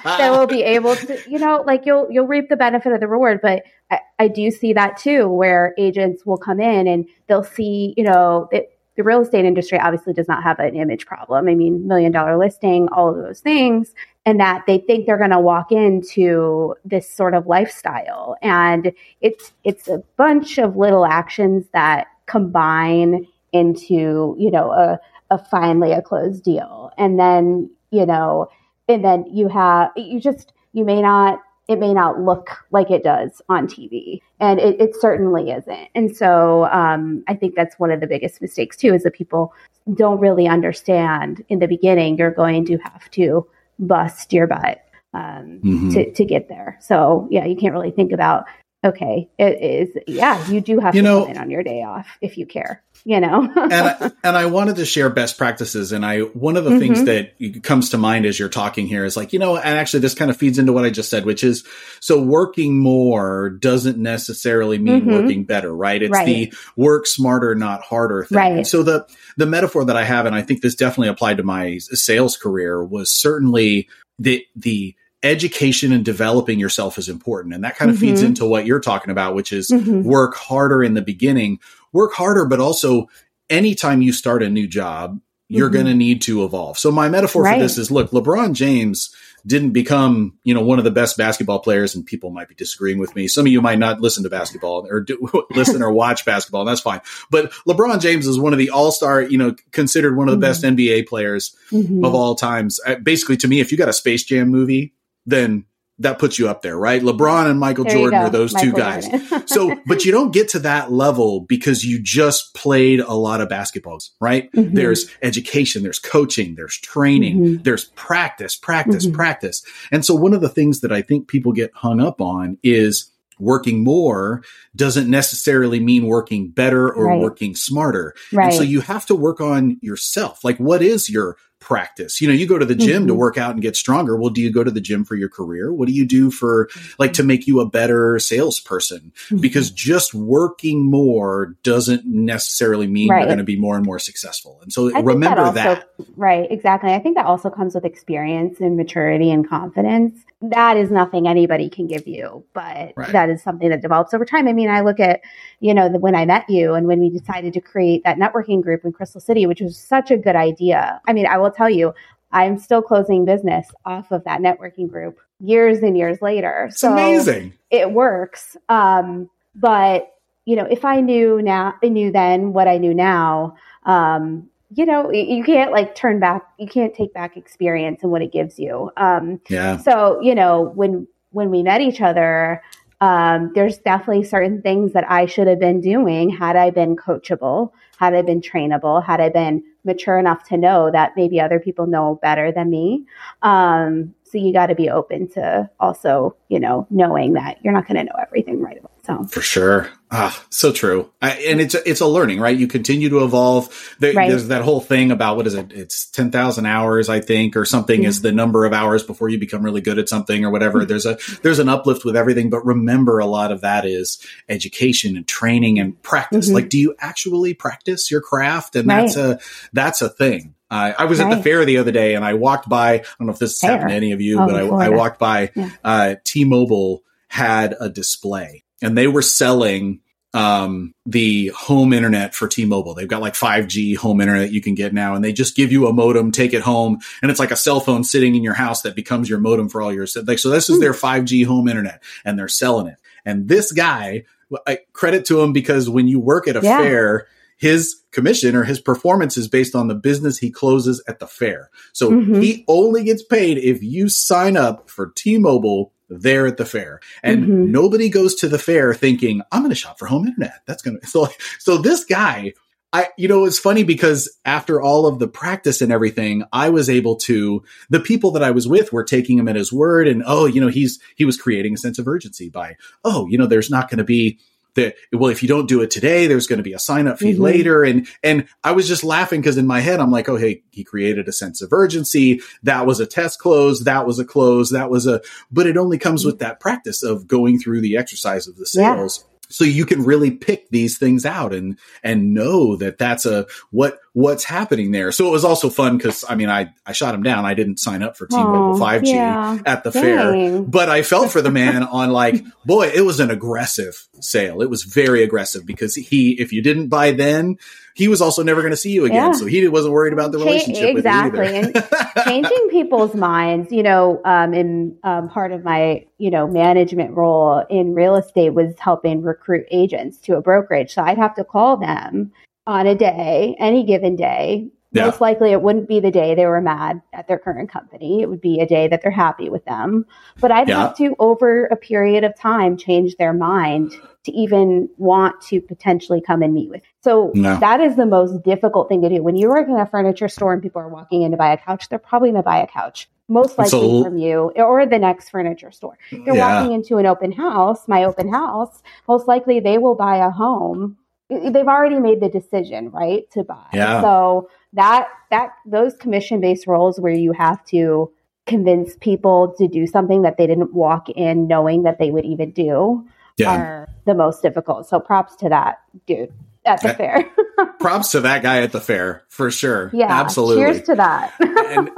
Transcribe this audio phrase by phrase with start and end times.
[0.04, 3.08] that will be able to, you know, like you'll you'll reap the benefit of the
[3.08, 3.40] reward.
[3.42, 7.94] But I, I do see that too, where agents will come in and they'll see,
[7.96, 8.66] you know, that
[8.96, 11.48] the real estate industry obviously does not have an image problem.
[11.48, 13.94] I mean, million dollar listing, all of those things,
[14.26, 18.36] and that they think they're going to walk into this sort of lifestyle.
[18.42, 24.98] And it's it's a bunch of little actions that combine into, you know, a,
[25.30, 26.90] a finally a closed deal.
[26.98, 28.48] And then, you know,
[28.88, 33.04] and then you have you just you may not it may not look like it
[33.04, 34.22] does on TV.
[34.40, 35.88] And it, it certainly isn't.
[35.94, 39.52] And so um, I think that's one of the biggest mistakes, too, is that people
[39.94, 43.46] don't really understand in the beginning you're going to have to
[43.78, 44.82] bust your butt
[45.12, 45.90] um, mm-hmm.
[45.90, 46.78] to, to get there.
[46.80, 48.46] So, yeah, you can't really think about,
[48.84, 51.82] okay, it is, yeah, you do have you to know, come in on your day
[51.82, 53.42] off if you care you know.
[53.56, 56.78] and I, and I wanted to share best practices, and I one of the mm-hmm.
[56.78, 60.00] things that comes to mind as you're talking here is like you know, and actually
[60.00, 61.64] this kind of feeds into what I just said, which is
[62.00, 65.12] so working more doesn't necessarily mean mm-hmm.
[65.12, 66.02] working better, right?
[66.02, 66.26] It's right.
[66.26, 68.38] the work smarter, not harder thing.
[68.38, 68.52] Right.
[68.52, 71.42] And so the the metaphor that I have, and I think this definitely applied to
[71.42, 77.54] my sales career, was certainly the the education and developing yourself is important.
[77.54, 78.06] And that kind of mm-hmm.
[78.06, 80.02] feeds into what you're talking about, which is mm-hmm.
[80.02, 81.58] work harder in the beginning
[81.92, 83.08] work harder, but also
[83.50, 85.74] anytime you start a new job, you're mm-hmm.
[85.74, 86.78] going to need to evolve.
[86.78, 87.54] So my metaphor right.
[87.54, 89.14] for this is look, LeBron James
[89.46, 92.98] didn't become, you know, one of the best basketball players and people might be disagreeing
[92.98, 93.28] with me.
[93.28, 96.68] Some of you might not listen to basketball or do, listen or watch basketball and
[96.68, 97.00] that's fine.
[97.30, 100.50] But LeBron James is one of the all-star, you know, considered one of the mm-hmm.
[100.50, 102.04] best NBA players mm-hmm.
[102.04, 102.78] of all times.
[102.86, 104.92] Uh, basically to me, if you got a Space Jam movie,
[105.26, 105.64] then
[106.00, 107.02] that puts you up there, right?
[107.02, 109.06] LeBron and Michael there Jordan are those Michael two guys.
[109.46, 113.48] so, but you don't get to that level because you just played a lot of
[113.48, 114.50] basketballs, right?
[114.52, 114.74] Mm-hmm.
[114.74, 117.62] There's education, there's coaching, there's training, mm-hmm.
[117.62, 119.16] there's practice, practice, mm-hmm.
[119.16, 119.64] practice.
[119.90, 123.10] And so one of the things that I think people get hung up on is
[123.40, 124.42] working more
[124.74, 127.20] doesn't necessarily mean working better or right.
[127.20, 128.14] working smarter.
[128.32, 128.46] Right.
[128.46, 130.44] And so you have to work on yourself.
[130.44, 131.36] Like, what is your
[131.68, 132.22] practice.
[132.22, 133.08] You know, you go to the gym mm-hmm.
[133.08, 134.16] to work out and get stronger.
[134.16, 135.70] Well, do you go to the gym for your career?
[135.70, 139.12] What do you do for like to make you a better salesperson?
[139.26, 139.36] Mm-hmm.
[139.36, 143.18] Because just working more doesn't necessarily mean right.
[143.18, 144.58] you're going to be more and more successful.
[144.62, 145.90] And so I remember that, also, that.
[146.16, 146.50] Right.
[146.50, 146.94] Exactly.
[146.94, 150.18] I think that also comes with experience and maturity and confidence.
[150.40, 153.10] That is nothing anybody can give you, but right.
[153.10, 154.46] that is something that develops over time.
[154.46, 155.20] I mean, I look at,
[155.58, 158.62] you know, the, when I met you and when we decided to create that networking
[158.62, 161.00] group in Crystal City, which was such a good idea.
[161.08, 161.92] I mean, I will tell you,
[162.32, 166.68] I'm still closing business off of that networking group years and years later.
[166.70, 167.54] It's so amazing.
[167.70, 168.56] It works.
[168.68, 170.12] Um, but
[170.44, 174.86] you know, if I knew now, I knew then what I knew now, um, you
[174.86, 178.58] know, you can't like turn back, you can't take back experience and what it gives
[178.58, 178.90] you.
[178.96, 179.76] Um, yeah.
[179.78, 182.62] So, you know, when, when we met each other,
[183.00, 187.70] um, there's definitely certain things that I should have been doing had I been coachable,
[187.98, 191.88] had I been trainable, had I been mature enough to know that maybe other people
[191.88, 193.04] know better than me.
[193.42, 197.88] Um, so you got to be open to also, you know, knowing that you're not
[197.88, 198.87] going to know everything right away.
[199.08, 199.88] So for sure.
[200.10, 201.10] Ah, so true.
[201.20, 202.56] I, and it's it's a learning, right?
[202.56, 203.96] You continue to evolve.
[203.98, 204.28] There, right.
[204.28, 205.72] There's that whole thing about what is it?
[205.72, 209.38] It's ten thousand hours, I think, or something is the number of hours before you
[209.38, 210.80] become really good at something or whatever.
[210.80, 210.88] Mm-hmm.
[210.88, 215.16] there's a there's an uplift with everything, but remember, a lot of that is education
[215.16, 216.46] and training and practice.
[216.46, 216.54] Mm-hmm.
[216.54, 218.76] Like, do you actually practice your craft?
[218.76, 219.02] And right.
[219.02, 219.40] that's a
[219.72, 220.54] that's a thing.
[220.70, 221.32] Uh, I was right.
[221.32, 222.92] at the fair the other day and I walked by.
[222.94, 224.88] I don't know if this has happened to any of you, oh, but I, I,
[224.90, 225.50] walked by.
[225.54, 225.70] Yeah.
[225.82, 230.00] Uh, T-Mobile had a display and they were selling
[230.34, 232.94] um, the home internet for T-Mobile.
[232.94, 235.86] They've got like 5G home internet you can get now, and they just give you
[235.86, 238.82] a modem, take it home, and it's like a cell phone sitting in your house
[238.82, 240.06] that becomes your modem for all your.
[240.26, 242.96] Like, so this is their 5G home internet, and they're selling it.
[243.24, 244.24] And this guy,
[244.66, 246.78] I credit to him because when you work at a yeah.
[246.78, 251.26] fair, his commission or his performance is based on the business he closes at the
[251.26, 251.70] fair.
[251.92, 252.40] So mm-hmm.
[252.40, 257.00] he only gets paid if you sign up for T-Mobile there at the fair.
[257.22, 257.70] And mm-hmm.
[257.70, 260.60] nobody goes to the fair thinking, I'm going to shop for home internet.
[260.66, 262.54] That's going to, so, so this guy,
[262.92, 266.88] I, you know, it's funny because after all of the practice and everything, I was
[266.88, 270.22] able to, the people that I was with were taking him at his word and,
[270.26, 273.46] oh, you know, he's, he was creating a sense of urgency by, oh, you know,
[273.46, 274.38] there's not going to be,
[274.78, 277.18] that well if you don't do it today there's going to be a sign up
[277.18, 277.42] fee mm-hmm.
[277.42, 277.84] later.
[277.84, 280.84] And and i was just laughing because in my head i'm like oh hey he
[280.84, 282.40] created a sense of urgency.
[282.62, 283.84] That was a test close.
[283.84, 284.70] That was a close.
[284.70, 286.28] That was a but it only comes mm-hmm.
[286.28, 289.24] with that practice of going through the exercise of the sales.
[289.24, 293.46] yeah so you can really pick these things out and and know that that's a
[293.70, 295.10] what what's happening there.
[295.12, 297.44] So it was also fun because I mean I I shot him down.
[297.44, 299.58] I didn't sign up for T-Mobile 5G yeah.
[299.64, 300.02] at the Dang.
[300.02, 304.60] fair, but I felt for the man on like boy, it was an aggressive sale.
[304.60, 307.58] It was very aggressive because he if you didn't buy then,
[307.98, 309.32] he was also never going to see you again.
[309.32, 309.32] Yeah.
[309.32, 311.40] So he wasn't worried about the relationship exactly.
[311.40, 311.84] with you either.
[311.90, 317.16] and changing people's minds, you know, um, in um, part of my, you know, management
[317.16, 320.94] role in real estate was helping recruit agents to a brokerage.
[320.94, 322.30] So I'd have to call them
[322.68, 325.04] on a day, any given day, yeah.
[325.04, 328.22] Most likely it wouldn't be the day they were mad at their current company.
[328.22, 330.06] It would be a day that they're happy with them.
[330.40, 330.80] But I'd yeah.
[330.80, 333.92] have to, over a period of time, change their mind
[334.24, 336.80] to even want to potentially come and meet with.
[337.02, 337.58] So no.
[337.58, 339.22] that is the most difficult thing to do.
[339.22, 341.58] When you're working at a furniture store and people are walking in to buy a
[341.58, 343.10] couch, they're probably going to buy a couch.
[343.28, 345.98] Most likely so, from you or the next furniture store.
[346.10, 346.60] They're yeah.
[346.60, 350.96] walking into an open house, my open house, most likely they will buy a home
[351.28, 353.66] they've already made the decision, right, to buy.
[353.72, 354.00] Yeah.
[354.00, 358.12] So that that those commission based roles where you have to
[358.46, 362.50] convince people to do something that they didn't walk in knowing that they would even
[362.50, 363.50] do yeah.
[363.50, 364.88] are the most difficult.
[364.88, 366.32] So props to that dude
[366.64, 367.30] at the fair.
[367.80, 369.90] props to that guy at the fair for sure.
[369.92, 370.64] Yeah, absolutely.
[370.64, 371.34] Cheers to that.
[371.40, 371.90] and,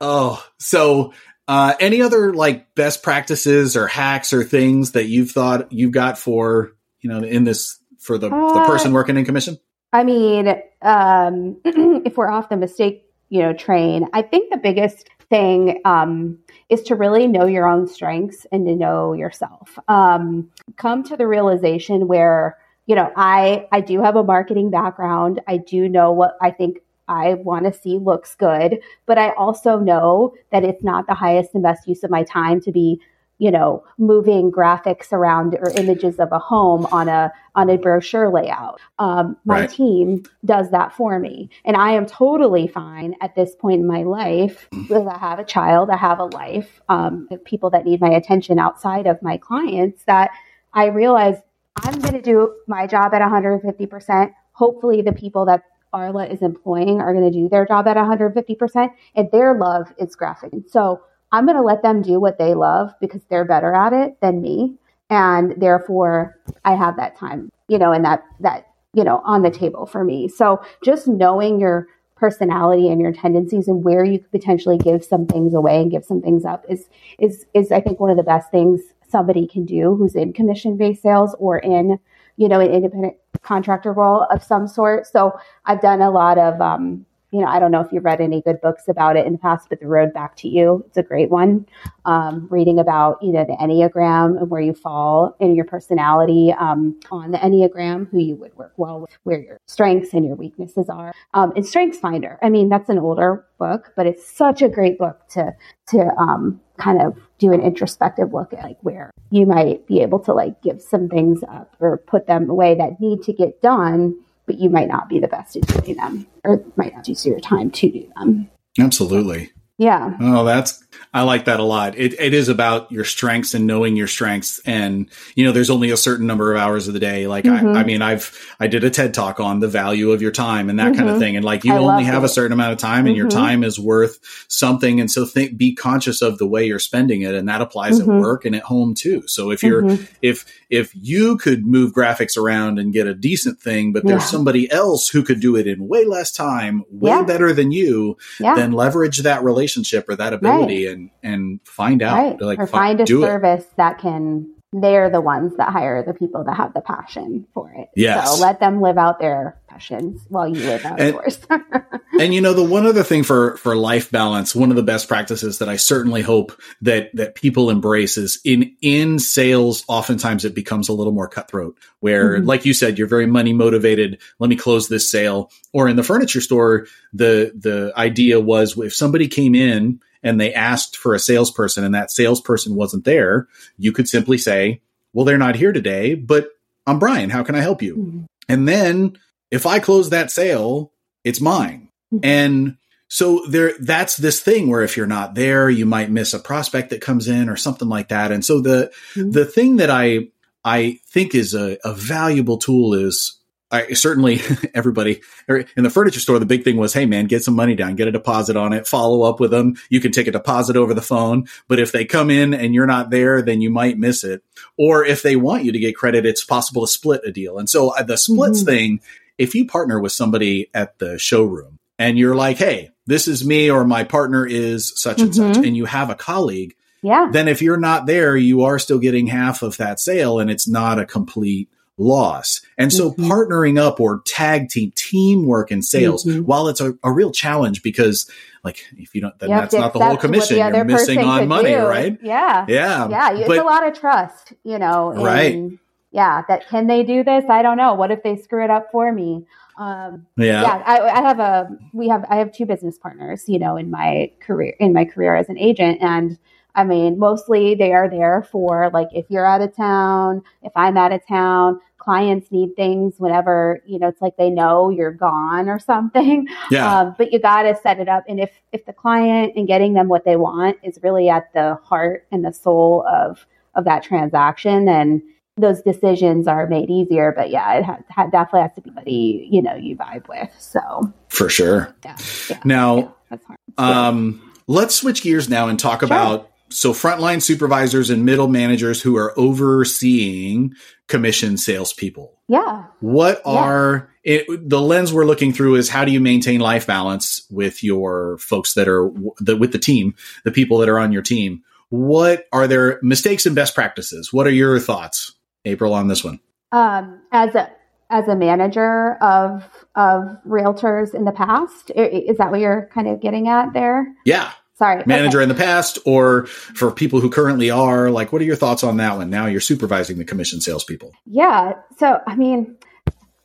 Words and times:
oh, 0.00 0.44
so 0.58 1.12
uh, 1.48 1.74
any 1.80 2.02
other 2.02 2.34
like 2.34 2.74
best 2.74 3.02
practices 3.02 3.76
or 3.76 3.86
hacks 3.86 4.32
or 4.32 4.44
things 4.44 4.92
that 4.92 5.06
you've 5.06 5.30
thought 5.30 5.72
you've 5.72 5.92
got 5.92 6.18
for 6.18 6.72
you 7.00 7.10
know 7.10 7.18
in 7.18 7.44
this 7.44 7.78
for 7.98 8.18
the, 8.18 8.28
uh, 8.28 8.54
the 8.54 8.66
person 8.66 8.92
working 8.92 9.16
in 9.16 9.24
commission? 9.24 9.58
I 9.94 10.02
mean, 10.02 10.48
um, 10.82 11.56
if 12.04 12.16
we're 12.16 12.28
off 12.28 12.48
the 12.48 12.56
mistake, 12.56 13.08
you 13.28 13.40
know, 13.40 13.52
train, 13.52 14.08
I 14.12 14.22
think 14.22 14.50
the 14.50 14.58
biggest 14.58 15.08
thing 15.30 15.80
um, 15.84 16.38
is 16.68 16.82
to 16.82 16.96
really 16.96 17.28
know 17.28 17.46
your 17.46 17.68
own 17.68 17.86
strengths 17.86 18.44
and 18.50 18.66
to 18.66 18.74
know 18.74 19.12
yourself. 19.12 19.78
Um, 19.86 20.50
come 20.76 21.04
to 21.04 21.16
the 21.16 21.28
realization 21.28 22.08
where 22.08 22.58
you 22.86 22.96
know 22.96 23.10
I 23.16 23.68
I 23.70 23.80
do 23.80 24.02
have 24.02 24.16
a 24.16 24.24
marketing 24.24 24.70
background. 24.70 25.40
I 25.46 25.58
do 25.58 25.88
know 25.88 26.10
what 26.10 26.36
I 26.42 26.50
think 26.50 26.80
I 27.06 27.34
want 27.34 27.64
to 27.66 27.72
see 27.72 27.98
looks 27.98 28.34
good, 28.34 28.80
but 29.06 29.16
I 29.16 29.30
also 29.30 29.78
know 29.78 30.34
that 30.50 30.64
it's 30.64 30.82
not 30.82 31.06
the 31.06 31.14
highest 31.14 31.54
and 31.54 31.62
best 31.62 31.86
use 31.86 32.02
of 32.02 32.10
my 32.10 32.24
time 32.24 32.60
to 32.62 32.72
be 32.72 33.00
you 33.44 33.50
know, 33.50 33.84
moving 33.98 34.50
graphics 34.50 35.12
around 35.12 35.54
or 35.60 35.70
images 35.76 36.18
of 36.18 36.32
a 36.32 36.38
home 36.38 36.86
on 36.86 37.10
a 37.10 37.30
on 37.54 37.68
a 37.68 37.76
brochure 37.76 38.30
layout. 38.32 38.80
Um, 38.98 39.36
my 39.44 39.60
right. 39.60 39.70
team 39.70 40.22
does 40.46 40.70
that 40.70 40.94
for 40.94 41.18
me, 41.18 41.50
and 41.66 41.76
I 41.76 41.90
am 41.90 42.06
totally 42.06 42.66
fine 42.66 43.14
at 43.20 43.34
this 43.34 43.54
point 43.54 43.80
in 43.80 43.86
my 43.86 44.02
life 44.02 44.66
because 44.70 45.06
I 45.06 45.18
have 45.18 45.38
a 45.38 45.44
child, 45.44 45.90
I 45.90 45.98
have 45.98 46.20
a 46.20 46.24
life, 46.24 46.80
um, 46.88 47.28
people 47.44 47.68
that 47.70 47.84
need 47.84 48.00
my 48.00 48.08
attention 48.08 48.58
outside 48.58 49.06
of 49.06 49.20
my 49.20 49.36
clients. 49.36 50.04
That 50.04 50.30
I 50.72 50.86
realize 50.86 51.36
I'm 51.76 52.00
going 52.00 52.14
to 52.14 52.22
do 52.22 52.54
my 52.66 52.86
job 52.86 53.12
at 53.12 53.20
150 53.20 53.84
percent. 53.84 54.32
Hopefully, 54.52 55.02
the 55.02 55.12
people 55.12 55.44
that 55.44 55.64
RLAH 55.92 56.32
is 56.32 56.40
employing 56.40 57.02
are 57.02 57.12
going 57.12 57.30
to 57.30 57.38
do 57.38 57.50
their 57.50 57.66
job 57.66 57.86
at 57.88 57.96
150 57.96 58.54
percent, 58.54 58.92
and 59.14 59.30
their 59.32 59.52
love 59.52 59.92
is 59.98 60.16
graphic. 60.16 60.54
So 60.68 61.02
I'm 61.34 61.46
going 61.46 61.56
to 61.56 61.62
let 61.64 61.82
them 61.82 62.00
do 62.00 62.20
what 62.20 62.38
they 62.38 62.54
love 62.54 62.94
because 63.00 63.22
they're 63.28 63.44
better 63.44 63.74
at 63.74 63.92
it 63.92 64.20
than 64.20 64.40
me. 64.40 64.76
And 65.10 65.60
therefore 65.60 66.38
I 66.64 66.76
have 66.76 66.96
that 66.96 67.16
time, 67.16 67.50
you 67.66 67.76
know, 67.76 67.90
and 67.90 68.04
that, 68.04 68.22
that, 68.38 68.68
you 68.92 69.02
know, 69.02 69.20
on 69.24 69.42
the 69.42 69.50
table 69.50 69.84
for 69.84 70.04
me. 70.04 70.28
So 70.28 70.62
just 70.84 71.08
knowing 71.08 71.58
your 71.58 71.88
personality 72.14 72.88
and 72.88 73.00
your 73.00 73.12
tendencies 73.12 73.66
and 73.66 73.82
where 73.82 74.04
you 74.04 74.20
could 74.20 74.30
potentially 74.30 74.78
give 74.78 75.04
some 75.04 75.26
things 75.26 75.54
away 75.54 75.82
and 75.82 75.90
give 75.90 76.04
some 76.04 76.22
things 76.22 76.44
up 76.44 76.64
is, 76.68 76.88
is, 77.18 77.46
is 77.52 77.72
I 77.72 77.80
think 77.80 77.98
one 77.98 78.10
of 78.10 78.16
the 78.16 78.22
best 78.22 78.52
things 78.52 78.80
somebody 79.08 79.48
can 79.48 79.64
do 79.64 79.96
who's 79.96 80.14
in 80.14 80.32
commission 80.32 80.76
based 80.76 81.02
sales 81.02 81.34
or 81.40 81.58
in, 81.58 81.98
you 82.36 82.48
know, 82.48 82.60
an 82.60 82.70
independent 82.70 83.16
contractor 83.42 83.92
role 83.92 84.24
of 84.30 84.44
some 84.44 84.68
sort. 84.68 85.08
So 85.08 85.32
I've 85.64 85.80
done 85.80 86.00
a 86.00 86.12
lot 86.12 86.38
of, 86.38 86.60
um, 86.60 87.06
you 87.34 87.40
know, 87.40 87.48
I 87.48 87.58
don't 87.58 87.72
know 87.72 87.80
if 87.80 87.90
you've 87.90 88.04
read 88.04 88.20
any 88.20 88.40
good 88.42 88.60
books 88.60 88.86
about 88.86 89.16
it 89.16 89.26
in 89.26 89.32
the 89.32 89.38
past, 89.40 89.68
but 89.68 89.80
The 89.80 89.88
Road 89.88 90.14
Back 90.14 90.36
to 90.36 90.48
You, 90.48 90.84
it's 90.86 90.96
a 90.96 91.02
great 91.02 91.30
one. 91.30 91.66
Um, 92.04 92.46
reading 92.48 92.78
about, 92.78 93.20
you 93.20 93.32
know, 93.32 93.44
the 93.44 93.54
Enneagram 93.54 94.38
and 94.38 94.48
where 94.48 94.60
you 94.60 94.72
fall 94.72 95.34
in 95.40 95.56
your 95.56 95.64
personality 95.64 96.54
um, 96.56 97.00
on 97.10 97.32
the 97.32 97.38
Enneagram, 97.38 98.08
who 98.08 98.20
you 98.20 98.36
would 98.36 98.56
work 98.56 98.72
well 98.76 99.00
with, 99.00 99.10
where 99.24 99.40
your 99.40 99.58
strengths 99.66 100.12
and 100.12 100.24
your 100.24 100.36
weaknesses 100.36 100.88
are. 100.88 101.12
Um, 101.32 101.52
and 101.56 101.66
Strengths 101.66 101.98
Finder. 101.98 102.38
I 102.40 102.50
mean, 102.50 102.68
that's 102.68 102.88
an 102.88 103.00
older 103.00 103.44
book, 103.58 103.92
but 103.96 104.06
it's 104.06 104.24
such 104.24 104.62
a 104.62 104.68
great 104.68 104.96
book 104.96 105.26
to, 105.30 105.52
to 105.88 106.14
um, 106.16 106.60
kind 106.76 107.02
of 107.02 107.18
do 107.38 107.52
an 107.52 107.62
introspective 107.62 108.32
look 108.32 108.52
at 108.52 108.62
like 108.62 108.78
where 108.82 109.10
you 109.30 109.44
might 109.44 109.84
be 109.88 110.02
able 110.02 110.20
to 110.20 110.32
like 110.32 110.62
give 110.62 110.80
some 110.80 111.08
things 111.08 111.42
up 111.48 111.74
or 111.80 111.98
put 111.98 112.28
them 112.28 112.48
away 112.48 112.76
that 112.76 113.00
need 113.00 113.24
to 113.24 113.32
get 113.32 113.60
done 113.60 114.14
but 114.46 114.58
you 114.58 114.70
might 114.70 114.88
not 114.88 115.08
be 115.08 115.18
the 115.18 115.28
best 115.28 115.56
at 115.56 115.66
doing 115.66 115.96
them 115.96 116.26
or 116.44 116.64
might 116.76 116.94
not 116.94 117.08
use 117.08 117.24
your 117.26 117.40
time 117.40 117.70
to 117.70 117.90
do 117.90 118.12
them. 118.16 118.50
Absolutely. 118.78 119.50
Yeah. 119.78 120.16
Oh, 120.20 120.44
that's 120.44 120.83
I 121.14 121.22
like 121.22 121.44
that 121.44 121.60
a 121.60 121.62
lot. 121.62 121.96
It, 121.96 122.18
it 122.18 122.34
is 122.34 122.48
about 122.48 122.90
your 122.90 123.04
strengths 123.04 123.54
and 123.54 123.68
knowing 123.68 123.94
your 123.94 124.08
strengths. 124.08 124.58
And, 124.66 125.08
you 125.36 125.44
know, 125.44 125.52
there's 125.52 125.70
only 125.70 125.92
a 125.92 125.96
certain 125.96 126.26
number 126.26 126.52
of 126.52 126.60
hours 126.60 126.88
of 126.88 126.94
the 126.94 126.98
day. 126.98 127.28
Like, 127.28 127.44
mm-hmm. 127.44 127.68
I, 127.68 127.82
I, 127.82 127.84
mean, 127.84 128.02
I've, 128.02 128.36
I 128.58 128.66
did 128.66 128.82
a 128.82 128.90
TED 128.90 129.14
talk 129.14 129.38
on 129.38 129.60
the 129.60 129.68
value 129.68 130.10
of 130.10 130.20
your 130.20 130.32
time 130.32 130.68
and 130.68 130.80
that 130.80 130.88
mm-hmm. 130.88 130.98
kind 130.98 131.10
of 131.10 131.20
thing. 131.20 131.36
And 131.36 131.44
like, 131.44 131.62
you 131.62 131.72
I 131.72 131.76
only 131.76 132.02
have 132.02 132.24
it. 132.24 132.26
a 132.26 132.28
certain 132.28 132.52
amount 132.52 132.72
of 132.72 132.78
time 132.78 133.06
and 133.06 133.10
mm-hmm. 133.10 133.16
your 133.18 133.28
time 133.28 133.62
is 133.62 133.78
worth 133.78 134.18
something. 134.48 134.98
And 134.98 135.08
so 135.08 135.24
think, 135.24 135.56
be 135.56 135.76
conscious 135.76 136.20
of 136.20 136.38
the 136.38 136.48
way 136.48 136.66
you're 136.66 136.80
spending 136.80 137.22
it. 137.22 137.36
And 137.36 137.48
that 137.48 137.60
applies 137.60 138.00
at 138.00 138.08
mm-hmm. 138.08 138.20
work 138.20 138.44
and 138.44 138.56
at 138.56 138.64
home 138.64 138.94
too. 138.94 139.22
So 139.28 139.52
if 139.52 139.62
you're, 139.62 139.82
mm-hmm. 139.82 140.04
if, 140.20 140.44
if 140.68 140.90
you 140.96 141.38
could 141.38 141.64
move 141.64 141.92
graphics 141.92 142.36
around 142.36 142.80
and 142.80 142.92
get 142.92 143.06
a 143.06 143.14
decent 143.14 143.60
thing, 143.60 143.92
but 143.92 144.04
there's 144.04 144.22
yeah. 144.22 144.26
somebody 144.26 144.68
else 144.68 145.08
who 145.10 145.22
could 145.22 145.38
do 145.38 145.54
it 145.54 145.68
in 145.68 145.86
way 145.86 146.06
less 146.06 146.32
time, 146.32 146.82
way 146.90 147.10
yeah. 147.10 147.22
better 147.22 147.52
than 147.52 147.70
you, 147.70 148.16
yeah. 148.40 148.56
then 148.56 148.72
leverage 148.72 149.18
that 149.18 149.44
relationship 149.44 150.08
or 150.08 150.16
that 150.16 150.32
ability 150.32 150.88
right. 150.88 150.96
and, 150.96 151.03
and 151.22 151.60
find 151.64 152.02
out 152.02 152.16
right. 152.16 152.40
like 152.40 152.58
or 152.58 152.66
find 152.66 153.00
a 153.00 153.06
service 153.06 153.64
it. 153.64 153.76
that 153.76 153.98
can 153.98 154.54
they're 154.74 155.08
the 155.08 155.20
ones 155.20 155.56
that 155.56 155.70
hire 155.70 156.02
the 156.04 156.14
people 156.14 156.42
that 156.42 156.56
have 156.56 156.74
the 156.74 156.80
passion 156.80 157.46
for 157.54 157.72
it. 157.76 157.90
Yes. 157.94 158.34
So 158.34 158.42
let 158.42 158.58
them 158.58 158.80
live 158.80 158.98
out 158.98 159.20
their 159.20 159.56
passions 159.68 160.20
while 160.28 160.48
you 160.48 160.60
live 160.66 160.84
out 160.84 161.00
and, 161.00 161.14
yours. 161.14 161.38
and 162.20 162.34
you 162.34 162.40
know, 162.40 162.54
the 162.54 162.64
one 162.64 162.84
other 162.84 163.04
thing 163.04 163.22
for 163.22 163.56
for 163.58 163.76
life 163.76 164.10
balance, 164.10 164.52
one 164.52 164.70
of 164.70 164.76
the 164.76 164.82
best 164.82 165.06
practices 165.06 165.58
that 165.58 165.68
I 165.68 165.76
certainly 165.76 166.22
hope 166.22 166.60
that 166.82 167.14
that 167.14 167.36
people 167.36 167.70
embrace 167.70 168.18
is 168.18 168.40
in 168.44 168.74
in 168.82 169.20
sales. 169.20 169.84
Oftentimes, 169.86 170.44
it 170.44 170.56
becomes 170.56 170.88
a 170.88 170.92
little 170.92 171.12
more 171.12 171.28
cutthroat, 171.28 171.78
where, 172.00 172.36
mm-hmm. 172.36 172.46
like 172.46 172.64
you 172.64 172.74
said, 172.74 172.98
you're 172.98 173.06
very 173.06 173.26
money 173.26 173.52
motivated. 173.52 174.20
Let 174.40 174.50
me 174.50 174.56
close 174.56 174.88
this 174.88 175.08
sale. 175.08 175.52
Or 175.72 175.88
in 175.88 175.94
the 175.94 176.02
furniture 176.02 176.40
store, 176.40 176.88
the 177.12 177.52
the 177.54 177.92
idea 177.96 178.40
was 178.40 178.76
if 178.76 178.92
somebody 178.92 179.28
came 179.28 179.54
in 179.54 180.00
and 180.24 180.40
they 180.40 180.52
asked 180.52 180.96
for 180.96 181.14
a 181.14 181.20
salesperson 181.20 181.84
and 181.84 181.94
that 181.94 182.10
salesperson 182.10 182.74
wasn't 182.74 183.04
there, 183.04 183.46
you 183.76 183.92
could 183.92 184.08
simply 184.08 184.38
say, 184.38 184.80
well, 185.12 185.24
they're 185.24 185.38
not 185.38 185.54
here 185.54 185.72
today, 185.72 186.14
but 186.14 186.48
I'm 186.86 186.98
Brian. 186.98 187.30
How 187.30 187.44
can 187.44 187.54
I 187.54 187.60
help 187.60 187.82
you? 187.82 187.96
Mm-hmm. 187.96 188.24
And 188.48 188.68
then 188.68 189.18
if 189.50 189.66
I 189.66 189.78
close 189.78 190.10
that 190.10 190.30
sale, 190.30 190.92
it's 191.22 191.40
mine. 191.40 191.90
Mm-hmm. 192.12 192.24
And 192.24 192.76
so 193.08 193.44
there, 193.48 193.74
that's 193.78 194.16
this 194.16 194.40
thing 194.40 194.68
where 194.68 194.82
if 194.82 194.96
you're 194.96 195.06
not 195.06 195.34
there, 195.34 195.70
you 195.70 195.86
might 195.86 196.10
miss 196.10 196.34
a 196.34 196.40
prospect 196.40 196.90
that 196.90 197.00
comes 197.00 197.28
in 197.28 197.48
or 197.48 197.56
something 197.56 197.88
like 197.88 198.08
that. 198.08 198.32
And 198.32 198.44
so 198.44 198.60
the, 198.60 198.92
mm-hmm. 199.14 199.30
the 199.30 199.44
thing 199.44 199.76
that 199.76 199.90
I, 199.90 200.28
I 200.64 200.98
think 201.06 201.34
is 201.34 201.54
a, 201.54 201.78
a 201.84 201.94
valuable 201.94 202.56
tool 202.56 202.94
is 202.94 203.38
I 203.74 203.92
certainly 203.94 204.40
everybody 204.74 205.20
er, 205.50 205.64
in 205.76 205.82
the 205.82 205.90
furniture 205.90 206.20
store, 206.20 206.38
the 206.38 206.46
big 206.46 206.62
thing 206.62 206.76
was, 206.76 206.92
Hey 206.92 207.06
man, 207.06 207.26
get 207.26 207.42
some 207.42 207.54
money 207.54 207.74
down, 207.74 207.96
get 207.96 208.06
a 208.06 208.12
deposit 208.12 208.56
on 208.56 208.72
it, 208.72 208.86
follow 208.86 209.22
up 209.22 209.40
with 209.40 209.50
them. 209.50 209.76
You 209.88 210.00
can 210.00 210.12
take 210.12 210.28
a 210.28 210.32
deposit 210.32 210.76
over 210.76 210.94
the 210.94 211.02
phone, 211.02 211.48
but 211.66 211.80
if 211.80 211.90
they 211.90 212.04
come 212.04 212.30
in 212.30 212.54
and 212.54 212.72
you're 212.72 212.86
not 212.86 213.10
there, 213.10 213.42
then 213.42 213.60
you 213.60 213.70
might 213.70 213.98
miss 213.98 214.22
it. 214.22 214.44
Or 214.78 215.04
if 215.04 215.22
they 215.22 215.34
want 215.34 215.64
you 215.64 215.72
to 215.72 215.78
get 215.78 215.96
credit, 215.96 216.24
it's 216.24 216.44
possible 216.44 216.86
to 216.86 216.92
split 216.92 217.22
a 217.26 217.32
deal. 217.32 217.58
And 217.58 217.68
so 217.68 217.88
uh, 217.88 218.04
the 218.04 218.16
splits 218.16 218.60
mm-hmm. 218.60 218.66
thing, 218.66 219.00
if 219.38 219.54
you 219.56 219.66
partner 219.66 219.98
with 219.98 220.12
somebody 220.12 220.70
at 220.72 220.98
the 221.00 221.18
showroom 221.18 221.78
and 221.98 222.16
you're 222.16 222.36
like, 222.36 222.58
Hey, 222.58 222.92
this 223.06 223.26
is 223.26 223.44
me 223.44 223.70
or 223.70 223.84
my 223.84 224.04
partner 224.04 224.46
is 224.46 224.92
such 224.94 225.20
and 225.20 225.32
mm-hmm. 225.32 225.52
such, 225.54 225.66
and 225.66 225.76
you 225.76 225.86
have 225.86 226.10
a 226.10 226.14
colleague, 226.14 226.76
yeah. 227.02 227.28
then 227.32 227.48
if 227.48 227.60
you're 227.60 227.76
not 227.76 228.06
there, 228.06 228.36
you 228.36 228.62
are 228.62 228.78
still 228.78 229.00
getting 229.00 229.26
half 229.26 229.62
of 229.62 229.78
that 229.78 229.98
sale 229.98 230.38
and 230.38 230.48
it's 230.48 230.68
not 230.68 231.00
a 231.00 231.04
complete 231.04 231.68
loss. 231.96 232.60
And 232.76 232.92
so 232.92 233.10
mm-hmm. 233.10 233.30
partnering 233.30 233.78
up 233.78 234.00
or 234.00 234.22
tag 234.26 234.68
team, 234.68 234.92
teamwork 234.96 235.70
in 235.70 235.82
sales, 235.82 236.24
mm-hmm. 236.24 236.42
while 236.42 236.68
it's 236.68 236.80
a, 236.80 236.94
a, 237.02 237.12
real 237.12 237.30
challenge 237.30 237.82
because 237.82 238.28
like 238.64 238.84
if 238.96 239.14
you 239.14 239.20
don't, 239.20 239.38
then 239.38 239.50
that's 239.50 239.74
not 239.74 239.92
the 239.92 240.04
whole 240.04 240.16
commission. 240.16 240.58
The 240.58 240.76
You're 240.76 240.84
missing 240.84 241.20
on 241.20 241.46
money, 241.46 241.70
do. 241.70 241.86
right? 241.86 242.18
Yeah. 242.22 242.66
Yeah. 242.68 243.08
Yeah. 243.08 243.38
It's 243.38 243.48
but, 243.48 243.58
a 243.58 243.62
lot 243.62 243.86
of 243.86 243.98
trust, 243.98 244.52
you 244.64 244.78
know. 244.78 245.12
right. 245.12 245.70
Yeah. 246.10 246.42
That 246.48 246.68
can 246.68 246.86
they 246.86 247.04
do 247.04 247.22
this? 247.22 247.44
I 247.48 247.62
don't 247.62 247.76
know. 247.76 247.94
What 247.94 248.10
if 248.10 248.22
they 248.22 248.36
screw 248.36 248.64
it 248.64 248.70
up 248.70 248.88
for 248.90 249.12
me? 249.12 249.46
Um, 249.78 250.26
yeah. 250.36 250.62
Yeah. 250.62 250.82
I, 250.86 251.00
I 251.00 251.22
have 251.22 251.38
a, 251.38 251.68
we 251.92 252.08
have, 252.08 252.24
I 252.28 252.36
have 252.36 252.52
two 252.52 252.66
business 252.66 252.98
partners, 252.98 253.44
you 253.48 253.58
know, 253.58 253.76
in 253.76 253.90
my 253.90 254.32
career, 254.40 254.74
in 254.80 254.92
my 254.92 255.04
career 255.04 255.36
as 255.36 255.48
an 255.48 255.58
agent 255.58 255.98
and, 256.00 256.38
I 256.74 256.84
mean, 256.84 257.18
mostly 257.18 257.74
they 257.74 257.92
are 257.92 258.08
there 258.08 258.46
for 258.50 258.90
like 258.92 259.08
if 259.12 259.26
you're 259.28 259.46
out 259.46 259.60
of 259.60 259.74
town, 259.76 260.42
if 260.62 260.72
I'm 260.74 260.96
out 260.96 261.12
of 261.12 261.26
town, 261.26 261.80
clients 262.04 262.52
need 262.52 262.76
things 262.76 263.14
whenever, 263.16 263.80
you 263.86 263.98
know, 263.98 264.08
it's 264.08 264.20
like 264.20 264.36
they 264.36 264.50
know 264.50 264.90
you're 264.90 265.12
gone 265.12 265.68
or 265.68 265.78
something. 265.78 266.46
Yeah. 266.70 267.00
Um, 267.00 267.14
but 267.18 267.30
you 267.30 267.38
got 267.38 267.62
to 267.64 267.76
set 267.82 268.00
it 268.00 268.08
up. 268.08 268.24
And 268.26 268.40
if, 268.40 268.50
if 268.72 268.86
the 268.86 268.92
client 268.92 269.52
and 269.54 269.66
getting 269.66 269.92
them 269.92 270.08
what 270.08 270.24
they 270.24 270.36
want 270.36 270.78
is 270.82 270.98
really 271.02 271.28
at 271.28 271.52
the 271.52 271.78
heart 271.84 272.26
and 272.32 272.42
the 272.42 272.52
soul 272.52 273.04
of, 273.06 273.46
of 273.74 273.84
that 273.84 274.02
transaction, 274.02 274.86
then 274.86 275.22
those 275.58 275.82
decisions 275.82 276.48
are 276.48 276.66
made 276.66 276.88
easier. 276.88 277.32
But 277.36 277.50
yeah, 277.50 277.74
it 277.74 277.84
ha- 277.84 278.28
definitely 278.30 278.62
has 278.62 278.74
to 278.76 278.80
be 278.80 278.90
somebody, 278.90 279.48
you 279.50 279.60
know, 279.60 279.74
you 279.74 279.94
vibe 279.94 280.26
with. 280.26 280.50
So 280.58 281.12
for 281.28 281.50
sure. 281.50 281.94
Yeah. 282.02 282.16
yeah 282.48 282.60
now, 282.64 282.96
yeah, 282.96 283.08
that's 283.30 283.44
hard. 283.44 283.58
Um, 283.76 284.52
let's 284.66 284.94
switch 284.94 285.22
gears 285.22 285.50
now 285.50 285.68
and 285.68 285.78
talk 285.78 286.00
sure. 286.00 286.06
about 286.06 286.50
so 286.74 286.92
frontline 286.92 287.40
supervisors 287.40 288.10
and 288.10 288.24
middle 288.24 288.48
managers 288.48 289.00
who 289.00 289.16
are 289.16 289.32
overseeing 289.38 290.74
commission 291.08 291.56
salespeople. 291.56 292.38
Yeah. 292.48 292.86
What 293.00 293.40
are 293.44 294.10
yeah. 294.24 294.40
it, 294.48 294.68
the 294.68 294.80
lens 294.80 295.12
we're 295.12 295.24
looking 295.24 295.52
through 295.52 295.76
is 295.76 295.88
how 295.88 296.04
do 296.04 296.12
you 296.12 296.20
maintain 296.20 296.60
life 296.60 296.86
balance 296.86 297.46
with 297.50 297.82
your 297.82 298.38
folks 298.38 298.74
that 298.74 298.88
are 298.88 299.10
the, 299.38 299.56
with 299.56 299.72
the 299.72 299.78
team, 299.78 300.14
the 300.44 300.50
people 300.50 300.78
that 300.78 300.88
are 300.88 300.98
on 300.98 301.12
your 301.12 301.22
team? 301.22 301.62
What 301.90 302.46
are 302.52 302.66
their 302.66 302.98
mistakes 303.02 303.46
and 303.46 303.54
best 303.54 303.74
practices? 303.74 304.32
What 304.32 304.46
are 304.46 304.52
your 304.52 304.80
thoughts, 304.80 305.34
April, 305.64 305.94
on 305.94 306.08
this 306.08 306.24
one? 306.24 306.40
Um, 306.72 307.20
as 307.30 307.54
a 307.54 307.70
as 308.10 308.28
a 308.28 308.36
manager 308.36 309.14
of 309.22 309.62
of 309.94 310.36
realtors 310.46 311.14
in 311.14 311.24
the 311.24 311.32
past, 311.32 311.90
is 311.94 312.36
that 312.38 312.50
what 312.50 312.60
you're 312.60 312.90
kind 312.92 313.08
of 313.08 313.20
getting 313.20 313.48
at 313.48 313.72
there? 313.72 314.12
Yeah. 314.24 314.50
Sorry. 314.76 315.02
Manager 315.06 315.38
okay. 315.38 315.44
in 315.44 315.48
the 315.48 315.54
past, 315.54 315.98
or 316.04 316.46
for 316.46 316.90
people 316.90 317.20
who 317.20 317.30
currently 317.30 317.70
are, 317.70 318.10
like, 318.10 318.32
what 318.32 318.42
are 318.42 318.44
your 318.44 318.56
thoughts 318.56 318.82
on 318.82 318.96
that 318.96 319.16
one? 319.16 319.30
Now 319.30 319.46
you're 319.46 319.60
supervising 319.60 320.18
the 320.18 320.24
commission 320.24 320.60
salespeople. 320.60 321.12
Yeah. 321.26 321.74
So, 321.98 322.20
I 322.26 322.34
mean, 322.34 322.76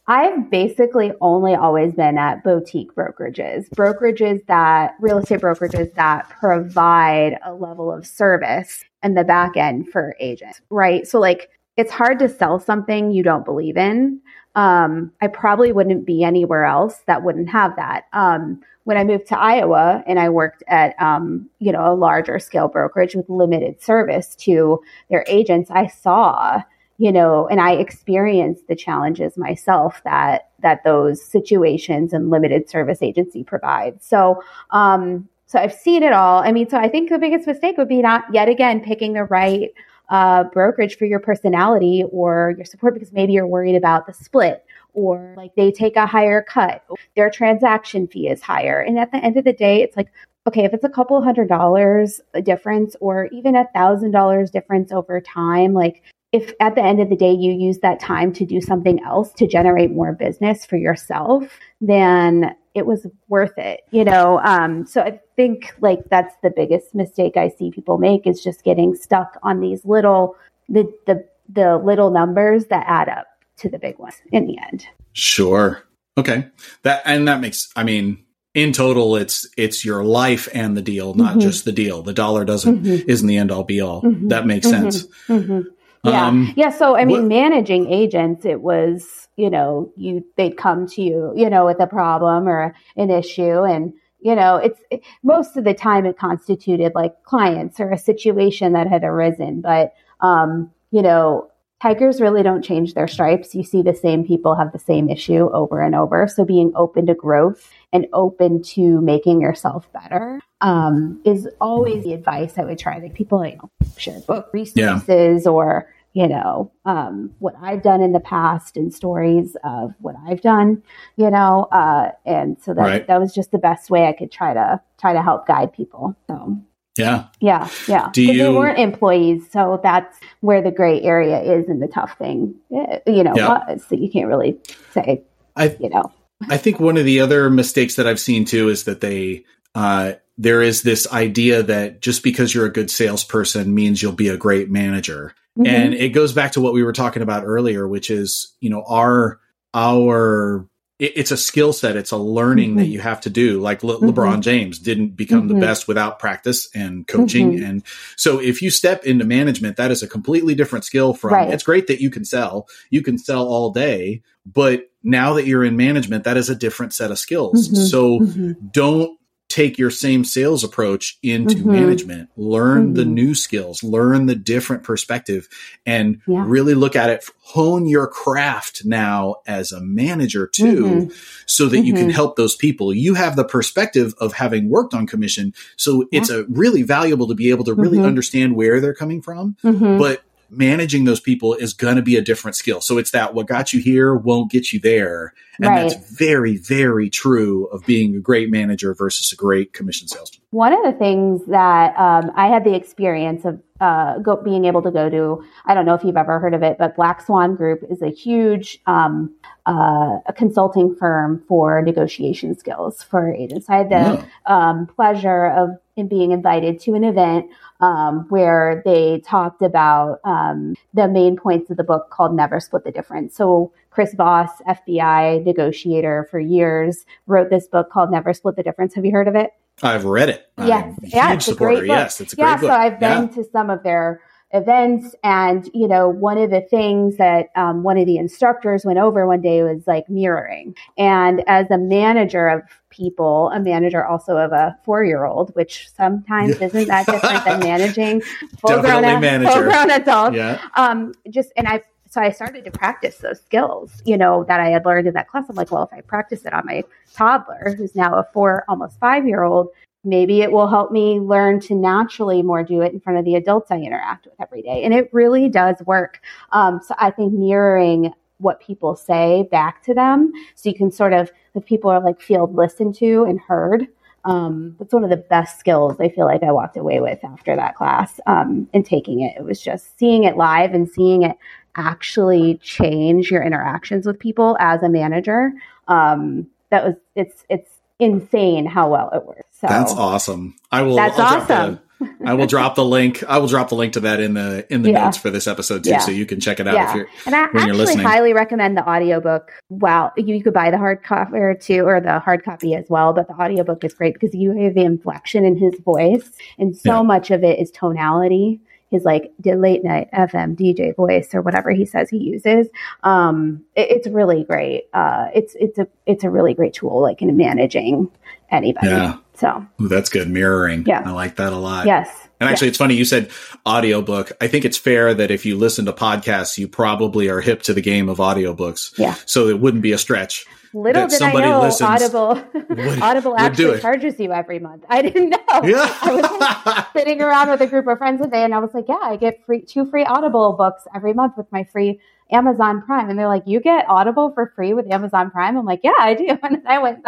I've 0.07 0.49
basically 0.49 1.11
only 1.21 1.53
always 1.53 1.93
been 1.93 2.17
at 2.17 2.43
boutique 2.43 2.95
brokerages, 2.95 3.69
brokerages 3.69 4.43
that 4.47 4.95
real 4.99 5.19
estate 5.19 5.41
brokerages 5.41 5.93
that 5.93 6.27
provide 6.29 7.37
a 7.45 7.53
level 7.53 7.93
of 7.93 8.07
service 8.07 8.83
in 9.03 9.13
the 9.13 9.23
back 9.23 9.55
end 9.55 9.89
for 9.89 10.15
agents, 10.19 10.61
right? 10.71 11.07
So, 11.07 11.19
like, 11.19 11.51
it's 11.79 11.91
hard 11.91 12.19
to 12.19 12.27
sell 12.27 12.59
something 12.59 13.11
you 13.11 13.23
don't 13.23 13.45
believe 13.45 13.77
in. 13.77 14.19
Um, 14.55 15.13
I 15.21 15.27
probably 15.27 15.71
wouldn't 15.71 16.05
be 16.05 16.23
anywhere 16.23 16.65
else 16.65 16.99
that 17.07 17.23
wouldn't 17.23 17.49
have 17.49 17.77
that. 17.77 18.05
Um, 18.11 18.61
when 18.83 18.97
I 18.97 19.05
moved 19.05 19.27
to 19.27 19.39
Iowa 19.39 20.03
and 20.05 20.19
I 20.19 20.27
worked 20.27 20.61
at, 20.67 21.01
um, 21.01 21.49
you 21.59 21.71
know, 21.71 21.89
a 21.89 21.95
larger 21.95 22.37
scale 22.37 22.67
brokerage 22.67 23.15
with 23.15 23.29
limited 23.29 23.81
service 23.81 24.35
to 24.37 24.81
their 25.09 25.23
agents, 25.27 25.71
I 25.71 25.87
saw, 25.87 26.61
you 26.97 27.13
know, 27.13 27.47
and 27.47 27.61
I 27.61 27.73
experienced 27.73 28.67
the 28.67 28.75
challenges 28.75 29.37
myself 29.37 30.01
that 30.03 30.49
that 30.61 30.83
those 30.83 31.23
situations 31.23 32.11
and 32.11 32.29
limited 32.29 32.69
service 32.69 33.01
agency 33.01 33.45
provides. 33.45 34.05
So, 34.05 34.43
um, 34.71 35.29
so 35.45 35.59
I've 35.59 35.73
seen 35.73 36.03
it 36.03 36.11
all. 36.11 36.39
I 36.43 36.51
mean, 36.51 36.69
so 36.69 36.77
I 36.77 36.89
think 36.89 37.09
the 37.09 37.19
biggest 37.19 37.47
mistake 37.47 37.77
would 37.77 37.87
be 37.87 38.01
not 38.01 38.25
yet 38.33 38.49
again 38.49 38.81
picking 38.81 39.13
the 39.13 39.23
right 39.23 39.71
uh, 40.09 40.43
brokerage 40.45 40.97
for 40.97 41.05
your 41.05 41.19
personality 41.19 42.03
or 42.11 42.53
your 42.57 42.65
support 42.65 42.93
because 42.93 43.11
maybe 43.11 43.33
you're 43.33 43.47
worried 43.47 43.75
about 43.75 44.07
the 44.07 44.13
split 44.13 44.65
or 44.93 45.33
like 45.37 45.53
they 45.55 45.71
take 45.71 45.95
a 45.95 46.05
higher 46.05 46.41
cut, 46.41 46.83
their 47.15 47.29
transaction 47.29 48.07
fee 48.07 48.27
is 48.27 48.41
higher. 48.41 48.81
And 48.81 48.97
at 48.97 49.11
the 49.11 49.17
end 49.17 49.37
of 49.37 49.43
the 49.43 49.53
day, 49.53 49.81
it's 49.81 49.95
like, 49.95 50.07
okay, 50.47 50.65
if 50.65 50.73
it's 50.73 50.83
a 50.83 50.89
couple 50.89 51.21
hundred 51.21 51.47
dollars 51.47 52.21
difference 52.43 52.95
or 52.99 53.25
even 53.27 53.55
a 53.55 53.67
thousand 53.73 54.11
dollars 54.11 54.49
difference 54.49 54.91
over 54.91 55.21
time, 55.21 55.73
like 55.73 56.01
if 56.31 56.53
at 56.59 56.75
the 56.75 56.83
end 56.83 56.99
of 56.99 57.09
the 57.09 57.15
day 57.15 57.31
you 57.31 57.53
use 57.53 57.79
that 57.79 57.99
time 57.99 58.33
to 58.33 58.45
do 58.45 58.61
something 58.61 59.03
else 59.03 59.31
to 59.33 59.47
generate 59.47 59.91
more 59.91 60.13
business 60.13 60.65
for 60.65 60.77
yourself, 60.77 61.59
then 61.81 62.55
it 62.79 62.87
was 62.87 63.05
worth 63.27 63.57
it, 63.57 63.81
you 63.91 64.03
know? 64.03 64.39
Um, 64.39 64.87
so 64.87 65.01
I 65.01 65.19
think 65.35 65.75
like 65.81 65.99
that's 66.09 66.33
the 66.41 66.49
biggest 66.49 66.95
mistake 66.95 67.37
I 67.37 67.49
see 67.49 67.69
people 67.69 67.99
make 67.99 68.25
is 68.25 68.43
just 68.43 68.63
getting 68.63 68.95
stuck 68.95 69.37
on 69.43 69.59
these 69.59 69.85
little, 69.85 70.35
the, 70.67 70.91
the, 71.05 71.27
the 71.47 71.77
little 71.77 72.09
numbers 72.09 72.65
that 72.67 72.85
add 72.87 73.09
up 73.09 73.27
to 73.57 73.69
the 73.69 73.77
big 73.77 73.99
one 73.99 74.13
in 74.31 74.47
the 74.47 74.57
end. 74.57 74.85
Sure. 75.13 75.83
Okay. 76.17 76.47
That 76.83 77.01
and 77.05 77.27
that 77.27 77.41
makes 77.41 77.69
I 77.75 77.83
mean 77.83 78.25
in 78.53 78.73
total 78.73 79.15
it's 79.15 79.47
it's 79.57 79.85
your 79.85 80.03
life 80.03 80.47
and 80.53 80.75
the 80.75 80.81
deal, 80.81 81.13
not 81.13 81.31
mm-hmm. 81.31 81.39
just 81.39 81.65
the 81.65 81.71
deal. 81.71 82.01
The 82.01 82.13
dollar 82.13 82.45
doesn't 82.45 82.83
mm-hmm. 82.83 83.09
isn't 83.09 83.27
the 83.27 83.37
end 83.37 83.51
all 83.51 83.63
be 83.63 83.81
all. 83.81 84.01
Mm-hmm. 84.01 84.27
That 84.29 84.45
makes 84.45 84.67
mm-hmm. 84.67 84.89
sense. 84.89 85.69
Yeah. 86.03 86.27
Um, 86.27 86.53
yeah. 86.55 86.69
So 86.69 86.95
I 86.95 87.05
mean, 87.05 87.21
what, 87.21 87.27
managing 87.27 87.91
agents, 87.91 88.45
it 88.45 88.61
was, 88.61 89.27
you 89.35 89.49
know, 89.49 89.91
you 89.97 90.23
they'd 90.37 90.57
come 90.57 90.87
to 90.87 91.01
you, 91.01 91.33
you 91.35 91.49
know, 91.49 91.65
with 91.65 91.79
a 91.79 91.87
problem 91.87 92.47
or 92.47 92.73
an 92.95 93.09
issue 93.09 93.63
and 93.63 93.93
you 94.21 94.35
know, 94.35 94.57
it's 94.57 94.81
it, 94.91 95.01
most 95.23 95.57
of 95.57 95.63
the 95.63 95.73
time 95.73 96.05
it 96.05 96.17
constituted 96.17 96.93
like 96.95 97.23
clients 97.23 97.79
or 97.79 97.91
a 97.91 97.97
situation 97.97 98.73
that 98.73 98.87
had 98.87 99.03
arisen. 99.03 99.61
But, 99.61 99.93
um, 100.21 100.71
you 100.91 101.01
know, 101.01 101.49
tigers 101.81 102.19
really 102.19 102.43
don't 102.43 102.63
change 102.63 102.93
their 102.93 103.07
stripes. 103.07 103.55
You 103.55 103.63
see 103.63 103.81
the 103.81 103.93
same 103.93 104.25
people 104.25 104.55
have 104.55 104.71
the 104.71 104.79
same 104.79 105.09
issue 105.09 105.49
over 105.53 105.81
and 105.81 105.95
over. 105.95 106.27
So 106.27 106.43
being 106.43 106.71
open 106.75 107.05
to 107.07 107.13
growth 107.13 107.69
and 107.93 108.07
open 108.13 108.61
to 108.63 109.01
making 109.01 109.41
yourself 109.41 109.91
better 109.93 110.39
um, 110.61 111.21
is 111.25 111.47
always 111.61 112.03
the 112.03 112.13
advice 112.13 112.57
I 112.57 112.65
would 112.65 112.79
try. 112.79 112.99
Like 112.99 113.13
people, 113.13 113.45
you 113.45 113.57
know, 113.57 113.69
share 113.97 114.19
book 114.21 114.49
resources 114.53 115.43
yeah. 115.45 115.51
or 115.51 115.93
you 116.13 116.27
know 116.27 116.71
um, 116.85 117.31
what 117.39 117.55
I've 117.61 117.83
done 117.83 118.01
in 118.01 118.13
the 118.13 118.19
past 118.19 118.75
and 118.75 118.93
stories 118.93 119.55
of 119.63 119.93
what 119.99 120.15
I've 120.27 120.41
done. 120.41 120.83
You 121.15 121.29
know, 121.29 121.67
uh, 121.71 122.11
and 122.25 122.57
so 122.61 122.73
that 122.73 122.81
right. 122.81 123.07
that 123.07 123.19
was 123.19 123.33
just 123.33 123.51
the 123.51 123.57
best 123.57 123.89
way 123.89 124.07
I 124.07 124.13
could 124.13 124.31
try 124.31 124.53
to 124.53 124.81
try 124.99 125.13
to 125.13 125.21
help 125.21 125.47
guide 125.47 125.73
people. 125.73 126.15
So. 126.27 126.61
Yeah. 126.97 127.27
Yeah. 127.39 127.69
Yeah. 127.87 128.09
Do 128.11 128.23
you, 128.23 128.43
they 128.43 128.49
weren't 128.49 128.79
employees. 128.79 129.49
So 129.51 129.79
that's 129.81 130.17
where 130.41 130.61
the 130.61 130.71
gray 130.71 131.01
area 131.01 131.41
is 131.41 131.67
and 131.69 131.81
the 131.81 131.87
tough 131.87 132.17
thing, 132.17 132.55
eh, 132.75 132.99
you 133.07 133.23
know, 133.23 133.33
yeah. 133.35 133.77
so 133.77 133.95
you 133.95 134.09
can't 134.09 134.27
really 134.27 134.59
say, 134.91 135.23
I, 135.55 135.75
you 135.79 135.89
know. 135.89 136.11
I 136.49 136.57
think 136.57 136.79
one 136.79 136.97
of 136.97 137.05
the 137.05 137.19
other 137.19 137.49
mistakes 137.49 137.95
that 137.95 138.07
I've 138.07 138.19
seen 138.19 138.45
too 138.45 138.69
is 138.69 138.85
that 138.85 139.01
they, 139.01 139.45
uh, 139.75 140.13
there 140.37 140.61
is 140.61 140.83
this 140.83 141.11
idea 141.11 141.63
that 141.63 142.01
just 142.01 142.23
because 142.23 142.53
you're 142.53 142.65
a 142.65 142.71
good 142.71 142.89
salesperson 142.89 143.73
means 143.73 144.01
you'll 144.01 144.13
be 144.13 144.29
a 144.29 144.37
great 144.37 144.69
manager. 144.69 145.33
Mm-hmm. 145.57 145.67
And 145.67 145.93
it 145.93 146.09
goes 146.09 146.31
back 146.31 146.53
to 146.53 146.61
what 146.61 146.73
we 146.73 146.83
were 146.83 146.93
talking 146.93 147.21
about 147.21 147.43
earlier, 147.45 147.87
which 147.87 148.09
is, 148.09 148.55
you 148.61 148.69
know, 148.69 148.83
our, 148.87 149.39
our 149.73 150.68
it's 150.99 151.31
a 151.31 151.37
skill 151.37 151.71
set. 151.71 151.95
It's 151.95 152.11
a 152.11 152.17
learning 152.17 152.71
mm-hmm. 152.71 152.79
that 152.79 152.87
you 152.87 152.99
have 152.99 153.21
to 153.21 153.29
do. 153.29 153.61
Like 153.61 153.83
Le- 153.83 153.95
mm-hmm. 153.95 154.09
LeBron 154.09 154.41
James 154.41 154.79
didn't 154.79 155.15
become 155.15 155.47
mm-hmm. 155.47 155.59
the 155.59 155.65
best 155.65 155.87
without 155.87 156.19
practice 156.19 156.69
and 156.75 157.07
coaching. 157.07 157.53
Mm-hmm. 157.53 157.65
And 157.65 157.83
so 158.17 158.39
if 158.39 158.61
you 158.61 158.69
step 158.69 159.05
into 159.05 159.23
management, 159.23 159.77
that 159.77 159.91
is 159.91 160.03
a 160.03 160.07
completely 160.07 160.55
different 160.55 160.83
skill 160.83 161.13
from 161.13 161.33
right. 161.33 161.53
it's 161.53 161.63
great 161.63 161.87
that 161.87 162.01
you 162.01 162.09
can 162.09 162.25
sell. 162.25 162.67
You 162.89 163.01
can 163.01 163.17
sell 163.17 163.47
all 163.47 163.71
day, 163.71 164.23
but 164.45 164.89
now 165.01 165.33
that 165.33 165.45
you're 165.45 165.63
in 165.63 165.77
management, 165.77 166.25
that 166.25 166.35
is 166.35 166.49
a 166.49 166.55
different 166.55 166.93
set 166.93 167.11
of 167.11 167.19
skills. 167.19 167.69
Mm-hmm. 167.69 167.83
So 167.85 168.19
mm-hmm. 168.19 168.67
don't 168.71 169.18
take 169.49 169.79
your 169.79 169.89
same 169.89 170.23
sales 170.23 170.63
approach 170.63 171.17
into 171.23 171.55
mm-hmm. 171.55 171.71
management, 171.71 172.29
learn 172.37 172.85
mm-hmm. 172.85 172.93
the 172.93 173.05
new 173.05 173.33
skills, 173.33 173.83
learn 173.83 174.27
the 174.27 174.35
different 174.35 174.83
perspective 174.83 175.49
and 175.87 176.21
yeah. 176.27 176.43
really 176.45 176.75
look 176.75 176.95
at 176.95 177.09
it, 177.09 177.25
hone 177.41 177.87
your 177.87 178.07
craft 178.07 178.85
now 178.85 179.35
as 179.47 179.71
a 179.71 179.81
manager 179.81 180.45
too, 180.45 180.83
mm-hmm. 180.85 181.13
so 181.47 181.67
that 181.67 181.79
you 181.79 181.93
can 181.93 182.03
mm-hmm. 182.03 182.11
help 182.11 182.35
those 182.35 182.55
people. 182.55 182.93
You 182.93 183.15
have 183.15 183.35
the 183.35 183.43
perspective 183.43 184.13
of 184.19 184.33
having 184.33 184.69
worked 184.69 184.93
on 184.93 185.07
commission. 185.07 185.53
So 185.75 186.07
yeah. 186.11 186.21
it's 186.21 186.29
a 186.29 186.45
really 186.45 186.83
valuable 186.83 187.27
to 187.27 187.35
be 187.35 187.49
able 187.49 187.65
to 187.65 187.73
really 187.73 187.97
mm-hmm. 187.97 188.05
understand 188.05 188.55
where 188.55 188.79
they're 188.79 188.93
coming 188.93 189.21
from, 189.21 189.57
mm-hmm. 189.63 189.97
but 189.97 190.23
managing 190.49 191.05
those 191.05 191.19
people 191.19 191.53
is 191.53 191.73
going 191.73 191.95
to 191.95 192.01
be 192.01 192.15
a 192.15 192.21
different 192.21 192.55
skill. 192.55 192.81
So 192.81 192.97
it's 192.97 193.11
that 193.11 193.33
what 193.33 193.47
got 193.47 193.73
you 193.73 193.81
here 193.81 194.15
won't 194.15 194.51
get 194.51 194.73
you 194.73 194.79
there. 194.79 195.33
And 195.57 195.67
right. 195.67 195.89
that's 195.89 196.11
very, 196.11 196.55
very 196.57 197.09
true 197.09 197.65
of 197.67 197.85
being 197.85 198.15
a 198.15 198.19
great 198.19 198.49
manager 198.49 198.93
versus 198.93 199.31
a 199.33 199.35
great 199.35 199.73
commission 199.73 200.07
salesman. 200.07 200.41
One 200.51 200.73
of 200.73 200.83
the 200.83 200.97
things 200.97 201.45
that 201.47 201.97
um, 201.99 202.31
I 202.35 202.47
had 202.47 202.63
the 202.63 202.73
experience 202.73 203.43
of 203.43 203.61
uh, 203.81 204.19
go, 204.19 204.37
being 204.37 204.65
able 204.65 204.81
to 204.81 204.91
go 204.91 205.09
to, 205.09 205.43
I 205.65 205.73
don't 205.73 205.85
know 205.85 205.93
if 205.93 206.03
you've 206.03 206.17
ever 206.17 206.39
heard 206.39 206.53
of 206.53 206.63
it, 206.63 206.77
but 206.77 206.95
Black 206.95 207.25
Swan 207.25 207.55
Group 207.55 207.83
is 207.89 208.01
a 208.01 208.09
huge 208.09 208.79
um, 208.87 209.35
uh, 209.65 210.19
a 210.25 210.33
consulting 210.35 210.95
firm 210.95 211.43
for 211.47 211.81
negotiation 211.81 212.57
skills 212.57 213.03
for 213.03 213.31
agents. 213.31 213.69
I 213.69 213.77
had 213.77 213.89
the 213.89 214.25
oh. 214.47 214.53
um, 214.53 214.87
pleasure 214.87 215.45
of 215.45 215.77
in 215.99 216.07
being 216.07 216.31
invited 216.31 216.79
to 216.81 216.95
an 216.95 217.03
event 217.03 217.49
um, 217.79 218.25
where 218.29 218.81
they 218.85 219.21
talked 219.25 219.61
about 219.61 220.19
um, 220.23 220.75
the 220.93 221.07
main 221.07 221.37
points 221.37 221.69
of 221.69 221.77
the 221.77 221.83
book 221.83 222.09
called 222.09 222.35
Never 222.35 222.59
Split 222.59 222.83
the 222.83 222.91
Difference. 222.91 223.35
So 223.35 223.71
Chris 223.91 224.13
Voss, 224.13 224.49
FBI 224.67 225.45
negotiator 225.45 226.27
for 226.31 226.39
years, 226.39 227.05
wrote 227.27 227.49
this 227.49 227.67
book 227.67 227.89
called 227.89 228.11
Never 228.11 228.33
Split 228.33 228.55
the 228.55 228.63
Difference. 228.63 228.95
Have 228.95 229.05
you 229.05 229.11
heard 229.11 229.27
of 229.27 229.35
it? 229.35 229.51
I've 229.81 230.05
read 230.05 230.29
it. 230.29 230.51
Yes, 230.57 230.97
yeah, 231.03 231.33
it's 231.33 231.45
supporter. 231.45 231.73
a 231.73 231.77
great 231.77 231.87
book. 231.87 231.95
Yes, 231.95 232.21
it's 232.21 232.33
a 232.33 232.35
great 232.35 232.45
yeah, 232.45 232.55
book. 232.57 232.69
So 232.69 232.73
I've 232.73 232.99
been 232.99 233.23
yeah. 233.23 233.35
to 233.35 233.43
some 233.51 233.69
of 233.69 233.83
their 233.83 234.21
events, 234.51 235.15
and 235.23 235.69
you 235.73 235.87
know, 235.87 236.09
one 236.09 236.37
of 236.37 236.49
the 236.49 236.61
things 236.61 237.17
that 237.17 237.49
um, 237.55 237.83
one 237.83 237.97
of 237.97 238.05
the 238.05 238.17
instructors 238.17 238.85
went 238.85 238.99
over 238.99 239.27
one 239.27 239.41
day 239.41 239.63
was 239.63 239.85
like 239.87 240.09
mirroring. 240.09 240.75
And 240.97 241.43
as 241.47 241.69
a 241.69 241.77
manager 241.77 242.47
of 242.47 242.61
people, 242.89 243.51
a 243.53 243.59
manager 243.59 244.05
also 244.05 244.37
of 244.37 244.51
a 244.51 244.77
four-year-old, 244.83 245.55
which 245.55 245.89
sometimes 245.95 246.59
isn't 246.61 246.87
that 246.87 247.05
different 247.05 247.45
than 247.45 247.59
managing 247.59 248.21
full-grown, 248.59 249.03
full-grown 249.45 249.91
adults. 249.91 250.35
Yeah. 250.35 250.61
Um, 250.75 251.13
just 251.29 251.51
and 251.55 251.67
I 251.67 251.83
so 252.09 252.21
I 252.21 252.31
started 252.31 252.65
to 252.65 252.71
practice 252.71 253.17
those 253.17 253.39
skills, 253.39 254.01
you 254.03 254.17
know, 254.17 254.43
that 254.45 254.59
I 254.59 254.69
had 254.69 254.83
learned 254.83 255.07
in 255.07 255.13
that 255.13 255.27
class. 255.27 255.45
I'm 255.47 255.55
like, 255.55 255.71
well, 255.71 255.83
if 255.83 255.93
I 255.93 256.01
practice 256.01 256.43
it 256.43 256.53
on 256.53 256.65
my 256.65 256.83
toddler, 257.13 257.75
who's 257.77 257.95
now 257.95 258.15
a 258.15 258.23
four, 258.33 258.65
almost 258.67 258.99
five 258.99 259.27
year 259.27 259.43
old, 259.43 259.67
maybe 260.03 260.41
it 260.41 260.51
will 260.51 260.67
help 260.67 260.91
me 260.91 261.19
learn 261.19 261.59
to 261.59 261.75
naturally 261.75 262.41
more 262.41 262.63
do 262.63 262.81
it 262.81 262.93
in 262.93 262.99
front 262.99 263.19
of 263.19 263.25
the 263.25 263.35
adults 263.35 263.71
I 263.71 263.77
interact 263.77 264.25
with 264.25 264.39
every 264.39 264.61
day. 264.61 264.83
And 264.83 264.93
it 264.93 265.09
really 265.13 265.49
does 265.49 265.75
work. 265.85 266.21
Um, 266.51 266.79
so 266.85 266.95
I 266.97 267.11
think 267.11 267.33
mirroring 267.33 268.13
what 268.37 268.61
people 268.61 268.95
say 268.95 269.47
back 269.51 269.83
to 269.83 269.93
them 269.93 270.31
so 270.55 270.69
you 270.69 270.75
can 270.75 270.91
sort 270.91 271.11
of, 271.13 271.31
if 271.55 271.65
people 271.65 271.91
are 271.91 272.01
like 272.01 272.21
feel 272.21 272.51
listened 272.51 272.95
to 272.95 273.25
and 273.25 273.39
heard, 273.39 273.87
um, 274.25 274.75
one 274.91 275.03
of 275.03 275.09
the 275.09 275.17
best 275.17 275.59
skills 275.59 275.99
I 275.99 276.09
feel 276.09 276.25
like 276.25 276.43
I 276.43 276.51
walked 276.51 276.77
away 276.77 276.99
with 276.99 277.23
after 277.23 277.55
that 277.55 277.75
class 277.75 278.19
um, 278.27 278.67
and 278.73 278.85
taking 278.85 279.21
it. 279.21 279.35
It 279.37 279.43
was 279.43 279.61
just 279.61 279.97
seeing 279.97 280.23
it 280.23 280.37
live 280.37 280.73
and 280.73 280.89
seeing 280.89 281.23
it 281.23 281.37
actually 281.75 282.57
change 282.57 283.31
your 283.31 283.43
interactions 283.43 284.05
with 284.05 284.19
people 284.19 284.57
as 284.59 284.83
a 284.83 284.89
manager. 284.89 285.51
Um, 285.87 286.47
that 286.69 286.85
was 286.85 286.95
it's 287.15 287.45
it's 287.49 287.78
insane 287.99 288.65
how 288.65 288.89
well 288.89 289.09
it 289.13 289.25
works. 289.25 289.43
So 289.59 289.67
that's 289.67 289.93
awesome. 289.93 290.55
I 290.71 290.81
will. 290.83 290.95
That's 290.95 291.19
I'll 291.19 291.41
awesome. 291.41 291.79
I 292.25 292.33
will 292.33 292.47
drop 292.47 292.75
the 292.75 292.85
link. 292.85 293.23
I 293.27 293.39
will 293.39 293.47
drop 293.47 293.69
the 293.69 293.75
link 293.75 293.93
to 293.93 293.99
that 294.01 294.21
in 294.21 294.33
the 294.33 294.65
in 294.73 294.83
the 294.83 294.91
yeah. 294.91 295.05
notes 295.05 295.17
for 295.17 295.29
this 295.29 295.47
episode 295.47 295.83
too, 295.83 295.89
yeah. 295.91 295.99
so 295.99 296.11
you 296.11 296.25
can 296.25 296.39
check 296.39 296.59
it 296.59 296.67
out 296.67 296.75
yeah. 296.75 296.89
if 296.89 296.95
you're 296.95 297.07
and 297.25 297.35
I 297.35 297.47
when 297.47 297.69
actually 297.69 297.95
highly 298.01 298.33
recommend 298.33 298.77
the 298.77 298.87
audiobook. 298.87 299.51
Wow, 299.69 300.13
you, 300.15 300.41
could 300.41 300.53
buy 300.53 300.71
the 300.71 300.77
hard 300.77 301.03
copy 301.03 301.37
too, 301.59 301.81
or 301.85 301.99
the 301.99 302.19
hard 302.19 302.45
copy 302.45 302.73
as 302.73 302.85
well. 302.89 303.11
But 303.11 303.27
the 303.27 303.33
audiobook 303.33 303.83
is 303.83 303.93
great 303.93 304.13
because 304.13 304.33
you 304.33 304.51
have 304.63 304.75
the 304.75 304.83
inflection 304.83 305.43
in 305.43 305.57
his 305.57 305.77
voice, 305.79 306.31
and 306.57 306.75
so 306.75 307.03
much 307.03 307.31
of 307.31 307.43
it 307.43 307.59
is 307.59 307.69
tonality 307.71 308.61
his 308.89 309.03
like 309.03 309.31
late 309.43 309.83
night 309.83 310.09
FM 310.13 310.55
DJ 310.55 310.95
voice 310.95 311.33
or 311.33 311.41
whatever 311.41 311.71
he 311.71 311.85
says 311.85 312.09
he 312.09 312.17
uses. 312.17 312.67
Um, 313.03 313.63
it, 313.75 313.91
it's 313.91 314.07
really 314.07 314.43
great. 314.43 314.85
Uh, 314.93 315.27
it's 315.33 315.55
it's 315.59 315.77
a 315.77 315.87
it's 316.05 316.23
a 316.23 316.29
really 316.29 316.53
great 316.53 316.73
tool 316.73 317.01
like 317.01 317.21
in 317.21 317.35
managing 317.37 318.09
anybody. 318.51 318.87
Yeah. 318.87 319.17
So 319.35 319.65
Ooh, 319.81 319.87
that's 319.87 320.09
good 320.09 320.29
mirroring. 320.29 320.85
Yeah, 320.85 321.03
I 321.05 321.11
like 321.11 321.35
that 321.37 321.53
a 321.53 321.57
lot. 321.57 321.85
Yes. 321.85 322.09
And 322.39 322.49
actually, 322.49 322.67
yeah. 322.67 322.69
it's 322.69 322.77
funny 322.77 322.95
you 322.95 323.05
said 323.05 323.31
audiobook. 323.67 324.31
I 324.41 324.47
think 324.47 324.65
it's 324.65 324.77
fair 324.77 325.13
that 325.13 325.29
if 325.29 325.45
you 325.45 325.57
listen 325.57 325.85
to 325.85 325.93
podcasts, 325.93 326.57
you 326.57 326.67
probably 326.67 327.29
are 327.29 327.41
hip 327.41 327.61
to 327.63 327.73
the 327.73 327.81
game 327.81 328.09
of 328.09 328.17
audiobooks. 328.17 328.97
Yeah. 328.97 329.15
So 329.25 329.47
it 329.47 329.59
wouldn't 329.59 329.83
be 329.83 329.91
a 329.91 329.97
stretch. 329.97 330.45
Little 330.73 331.07
did 331.07 331.21
I 331.21 331.31
know 331.33 331.61
listens, 331.61 331.89
Audible 331.89 332.43
would, 332.53 332.79
Audible 333.01 333.35
actually 333.37 333.79
charges 333.79 334.19
you 334.19 334.31
every 334.31 334.59
month. 334.59 334.85
I 334.89 335.01
didn't 335.01 335.29
know. 335.29 335.37
Yeah. 335.63 335.97
I 336.01 336.13
was 336.13 336.85
sitting 336.93 337.21
around 337.21 337.49
with 337.49 337.61
a 337.61 337.67
group 337.67 337.87
of 337.87 337.97
friends 337.97 338.21
one 338.21 338.29
day 338.29 338.43
and 338.43 338.53
I 338.53 338.59
was 338.59 338.73
like, 338.73 338.85
yeah, 338.87 338.99
I 339.01 339.15
get 339.15 339.45
free 339.45 339.61
two 339.61 339.85
free 339.89 340.05
Audible 340.05 340.53
books 340.53 340.83
every 340.93 341.13
month 341.13 341.37
with 341.37 341.51
my 341.51 341.63
free 341.63 341.99
Amazon 342.31 342.81
Prime. 342.83 343.09
And 343.09 343.17
they're 343.17 343.27
like, 343.27 343.43
you 343.45 343.59
get 343.59 343.85
Audible 343.89 344.31
for 344.33 344.53
free 344.55 344.73
with 344.73 344.91
Amazon 344.91 345.31
Prime? 345.31 345.57
I'm 345.57 345.65
like, 345.65 345.81
yeah, 345.83 345.93
I 345.97 346.13
do. 346.13 346.37
And 346.43 346.61
I 346.67 346.79
went 346.79 347.03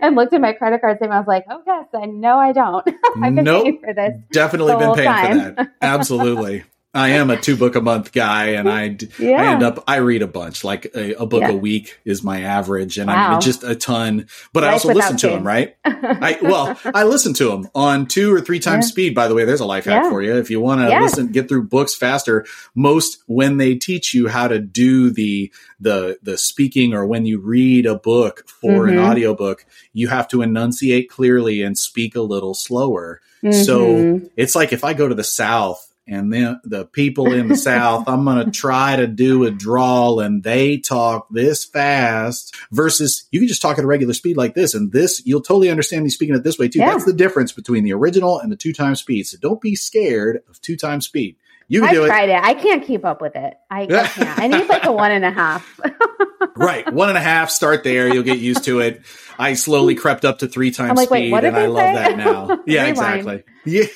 and 0.00 0.16
looked 0.16 0.32
at 0.32 0.40
my 0.40 0.52
credit 0.52 0.80
card 0.80 0.98
statement. 0.98 1.16
I 1.16 1.20
was 1.20 1.28
like, 1.28 1.44
oh, 1.50 1.62
yes, 1.66 1.86
I 1.94 2.06
know 2.06 2.38
I 2.38 2.52
don't. 2.52 2.86
I've 3.22 3.34
been 3.34 3.44
nope. 3.44 3.64
paying 3.64 3.80
for 3.80 3.92
this. 3.92 4.14
Definitely 4.32 4.76
been 4.76 4.94
paying 4.94 5.08
time. 5.08 5.38
for 5.38 5.54
that. 5.56 5.72
Absolutely. 5.82 6.64
I 6.92 7.10
am 7.10 7.30
a 7.30 7.40
two 7.40 7.56
book 7.56 7.76
a 7.76 7.80
month 7.80 8.10
guy, 8.10 8.46
and 8.50 8.68
I, 8.68 8.96
yeah. 9.16 9.40
I 9.40 9.52
end 9.52 9.62
up 9.62 9.84
I 9.86 9.96
read 9.96 10.22
a 10.22 10.26
bunch, 10.26 10.64
like 10.64 10.86
a, 10.96 11.14
a 11.14 11.26
book 11.26 11.42
yeah. 11.42 11.50
a 11.50 11.56
week 11.56 12.00
is 12.04 12.24
my 12.24 12.42
average, 12.42 12.98
and 12.98 13.06
wow. 13.06 13.28
I 13.28 13.30
mean 13.30 13.40
just 13.40 13.62
a 13.62 13.76
ton. 13.76 14.26
But 14.52 14.64
life 14.64 14.70
I 14.70 14.72
also 14.72 14.92
listen 14.92 15.16
to 15.18 15.28
kids. 15.28 15.36
them, 15.36 15.46
right? 15.46 15.76
I 15.84 16.38
well, 16.42 16.76
I 16.92 17.04
listen 17.04 17.32
to 17.34 17.48
them 17.48 17.68
on 17.76 18.06
two 18.06 18.34
or 18.34 18.40
three 18.40 18.58
times 18.58 18.86
yeah. 18.86 18.90
speed. 18.90 19.14
By 19.14 19.28
the 19.28 19.36
way, 19.36 19.44
there's 19.44 19.60
a 19.60 19.66
life 19.66 19.84
hack 19.84 20.10
for 20.10 20.20
you 20.20 20.36
if 20.36 20.50
you 20.50 20.60
want 20.60 20.80
to 20.80 21.00
listen, 21.00 21.28
get 21.28 21.48
through 21.48 21.68
books 21.68 21.94
faster. 21.94 22.44
Most 22.74 23.22
when 23.26 23.58
they 23.58 23.76
teach 23.76 24.12
you 24.12 24.26
how 24.26 24.48
to 24.48 24.58
do 24.58 25.10
the 25.10 25.52
the 25.78 26.18
the 26.24 26.36
speaking, 26.36 26.92
or 26.92 27.06
when 27.06 27.24
you 27.24 27.38
read 27.38 27.86
a 27.86 27.94
book 27.94 28.48
for 28.48 28.86
mm-hmm. 28.86 28.98
an 28.98 29.04
audiobook, 29.04 29.64
you 29.92 30.08
have 30.08 30.26
to 30.28 30.42
enunciate 30.42 31.08
clearly 31.08 31.62
and 31.62 31.78
speak 31.78 32.16
a 32.16 32.20
little 32.20 32.54
slower. 32.54 33.20
Mm-hmm. 33.44 33.62
So 33.62 34.28
it's 34.36 34.56
like 34.56 34.72
if 34.72 34.82
I 34.82 34.92
go 34.92 35.06
to 35.06 35.14
the 35.14 35.22
South 35.22 35.89
and 36.06 36.32
then 36.32 36.60
the 36.64 36.86
people 36.86 37.32
in 37.32 37.48
the 37.48 37.56
South, 37.56 38.08
I'm 38.08 38.24
going 38.24 38.44
to 38.44 38.50
try 38.50 38.96
to 38.96 39.06
do 39.06 39.44
a 39.44 39.50
drawl 39.50 40.20
and 40.20 40.42
they 40.42 40.78
talk 40.78 41.28
this 41.30 41.64
fast 41.64 42.54
versus 42.72 43.28
you 43.30 43.38
can 43.40 43.48
just 43.48 43.62
talk 43.62 43.78
at 43.78 43.84
a 43.84 43.86
regular 43.86 44.14
speed 44.14 44.36
like 44.36 44.54
this. 44.54 44.74
And 44.74 44.90
this, 44.90 45.24
you'll 45.24 45.42
totally 45.42 45.70
understand 45.70 46.02
me 46.02 46.10
speaking 46.10 46.34
it 46.34 46.42
this 46.42 46.58
way 46.58 46.68
too. 46.68 46.80
Yeah. 46.80 46.90
That's 46.90 47.04
the 47.04 47.12
difference 47.12 47.52
between 47.52 47.84
the 47.84 47.92
original 47.92 48.40
and 48.40 48.50
the 48.50 48.56
two 48.56 48.72
times 48.72 49.00
speed. 49.00 49.26
So 49.26 49.38
don't 49.40 49.60
be 49.60 49.76
scared 49.76 50.42
of 50.48 50.60
two 50.60 50.76
times 50.76 51.06
speed. 51.06 51.36
You 51.68 51.82
can 51.82 51.90
I 51.90 51.92
do 51.92 52.06
tried 52.06 52.28
it. 52.28 52.32
it. 52.32 52.42
I 52.42 52.54
can't 52.54 52.84
keep 52.84 53.04
up 53.04 53.20
with 53.20 53.36
it. 53.36 53.54
I, 53.70 53.82
I 53.82 53.86
can't. 54.08 54.38
I 54.40 54.46
need 54.48 54.68
like 54.68 54.84
a 54.84 54.92
one 54.92 55.12
and 55.12 55.24
a 55.24 55.30
half. 55.30 55.80
right. 56.56 56.92
One 56.92 57.10
and 57.10 57.16
a 57.16 57.20
half. 57.20 57.48
Start 57.50 57.84
there. 57.84 58.12
You'll 58.12 58.24
get 58.24 58.40
used 58.40 58.64
to 58.64 58.80
it. 58.80 59.02
I 59.38 59.54
slowly 59.54 59.94
crept 59.94 60.24
up 60.24 60.40
to 60.40 60.48
three 60.48 60.72
times 60.72 60.96
like, 60.96 61.08
speed 61.08 61.32
and 61.32 61.56
I 61.56 61.62
say? 61.62 61.68
love 61.68 61.94
that 61.94 62.16
now. 62.16 62.62
Yeah, 62.66 62.86
exactly. 62.86 63.44
Yeah. 63.64 63.86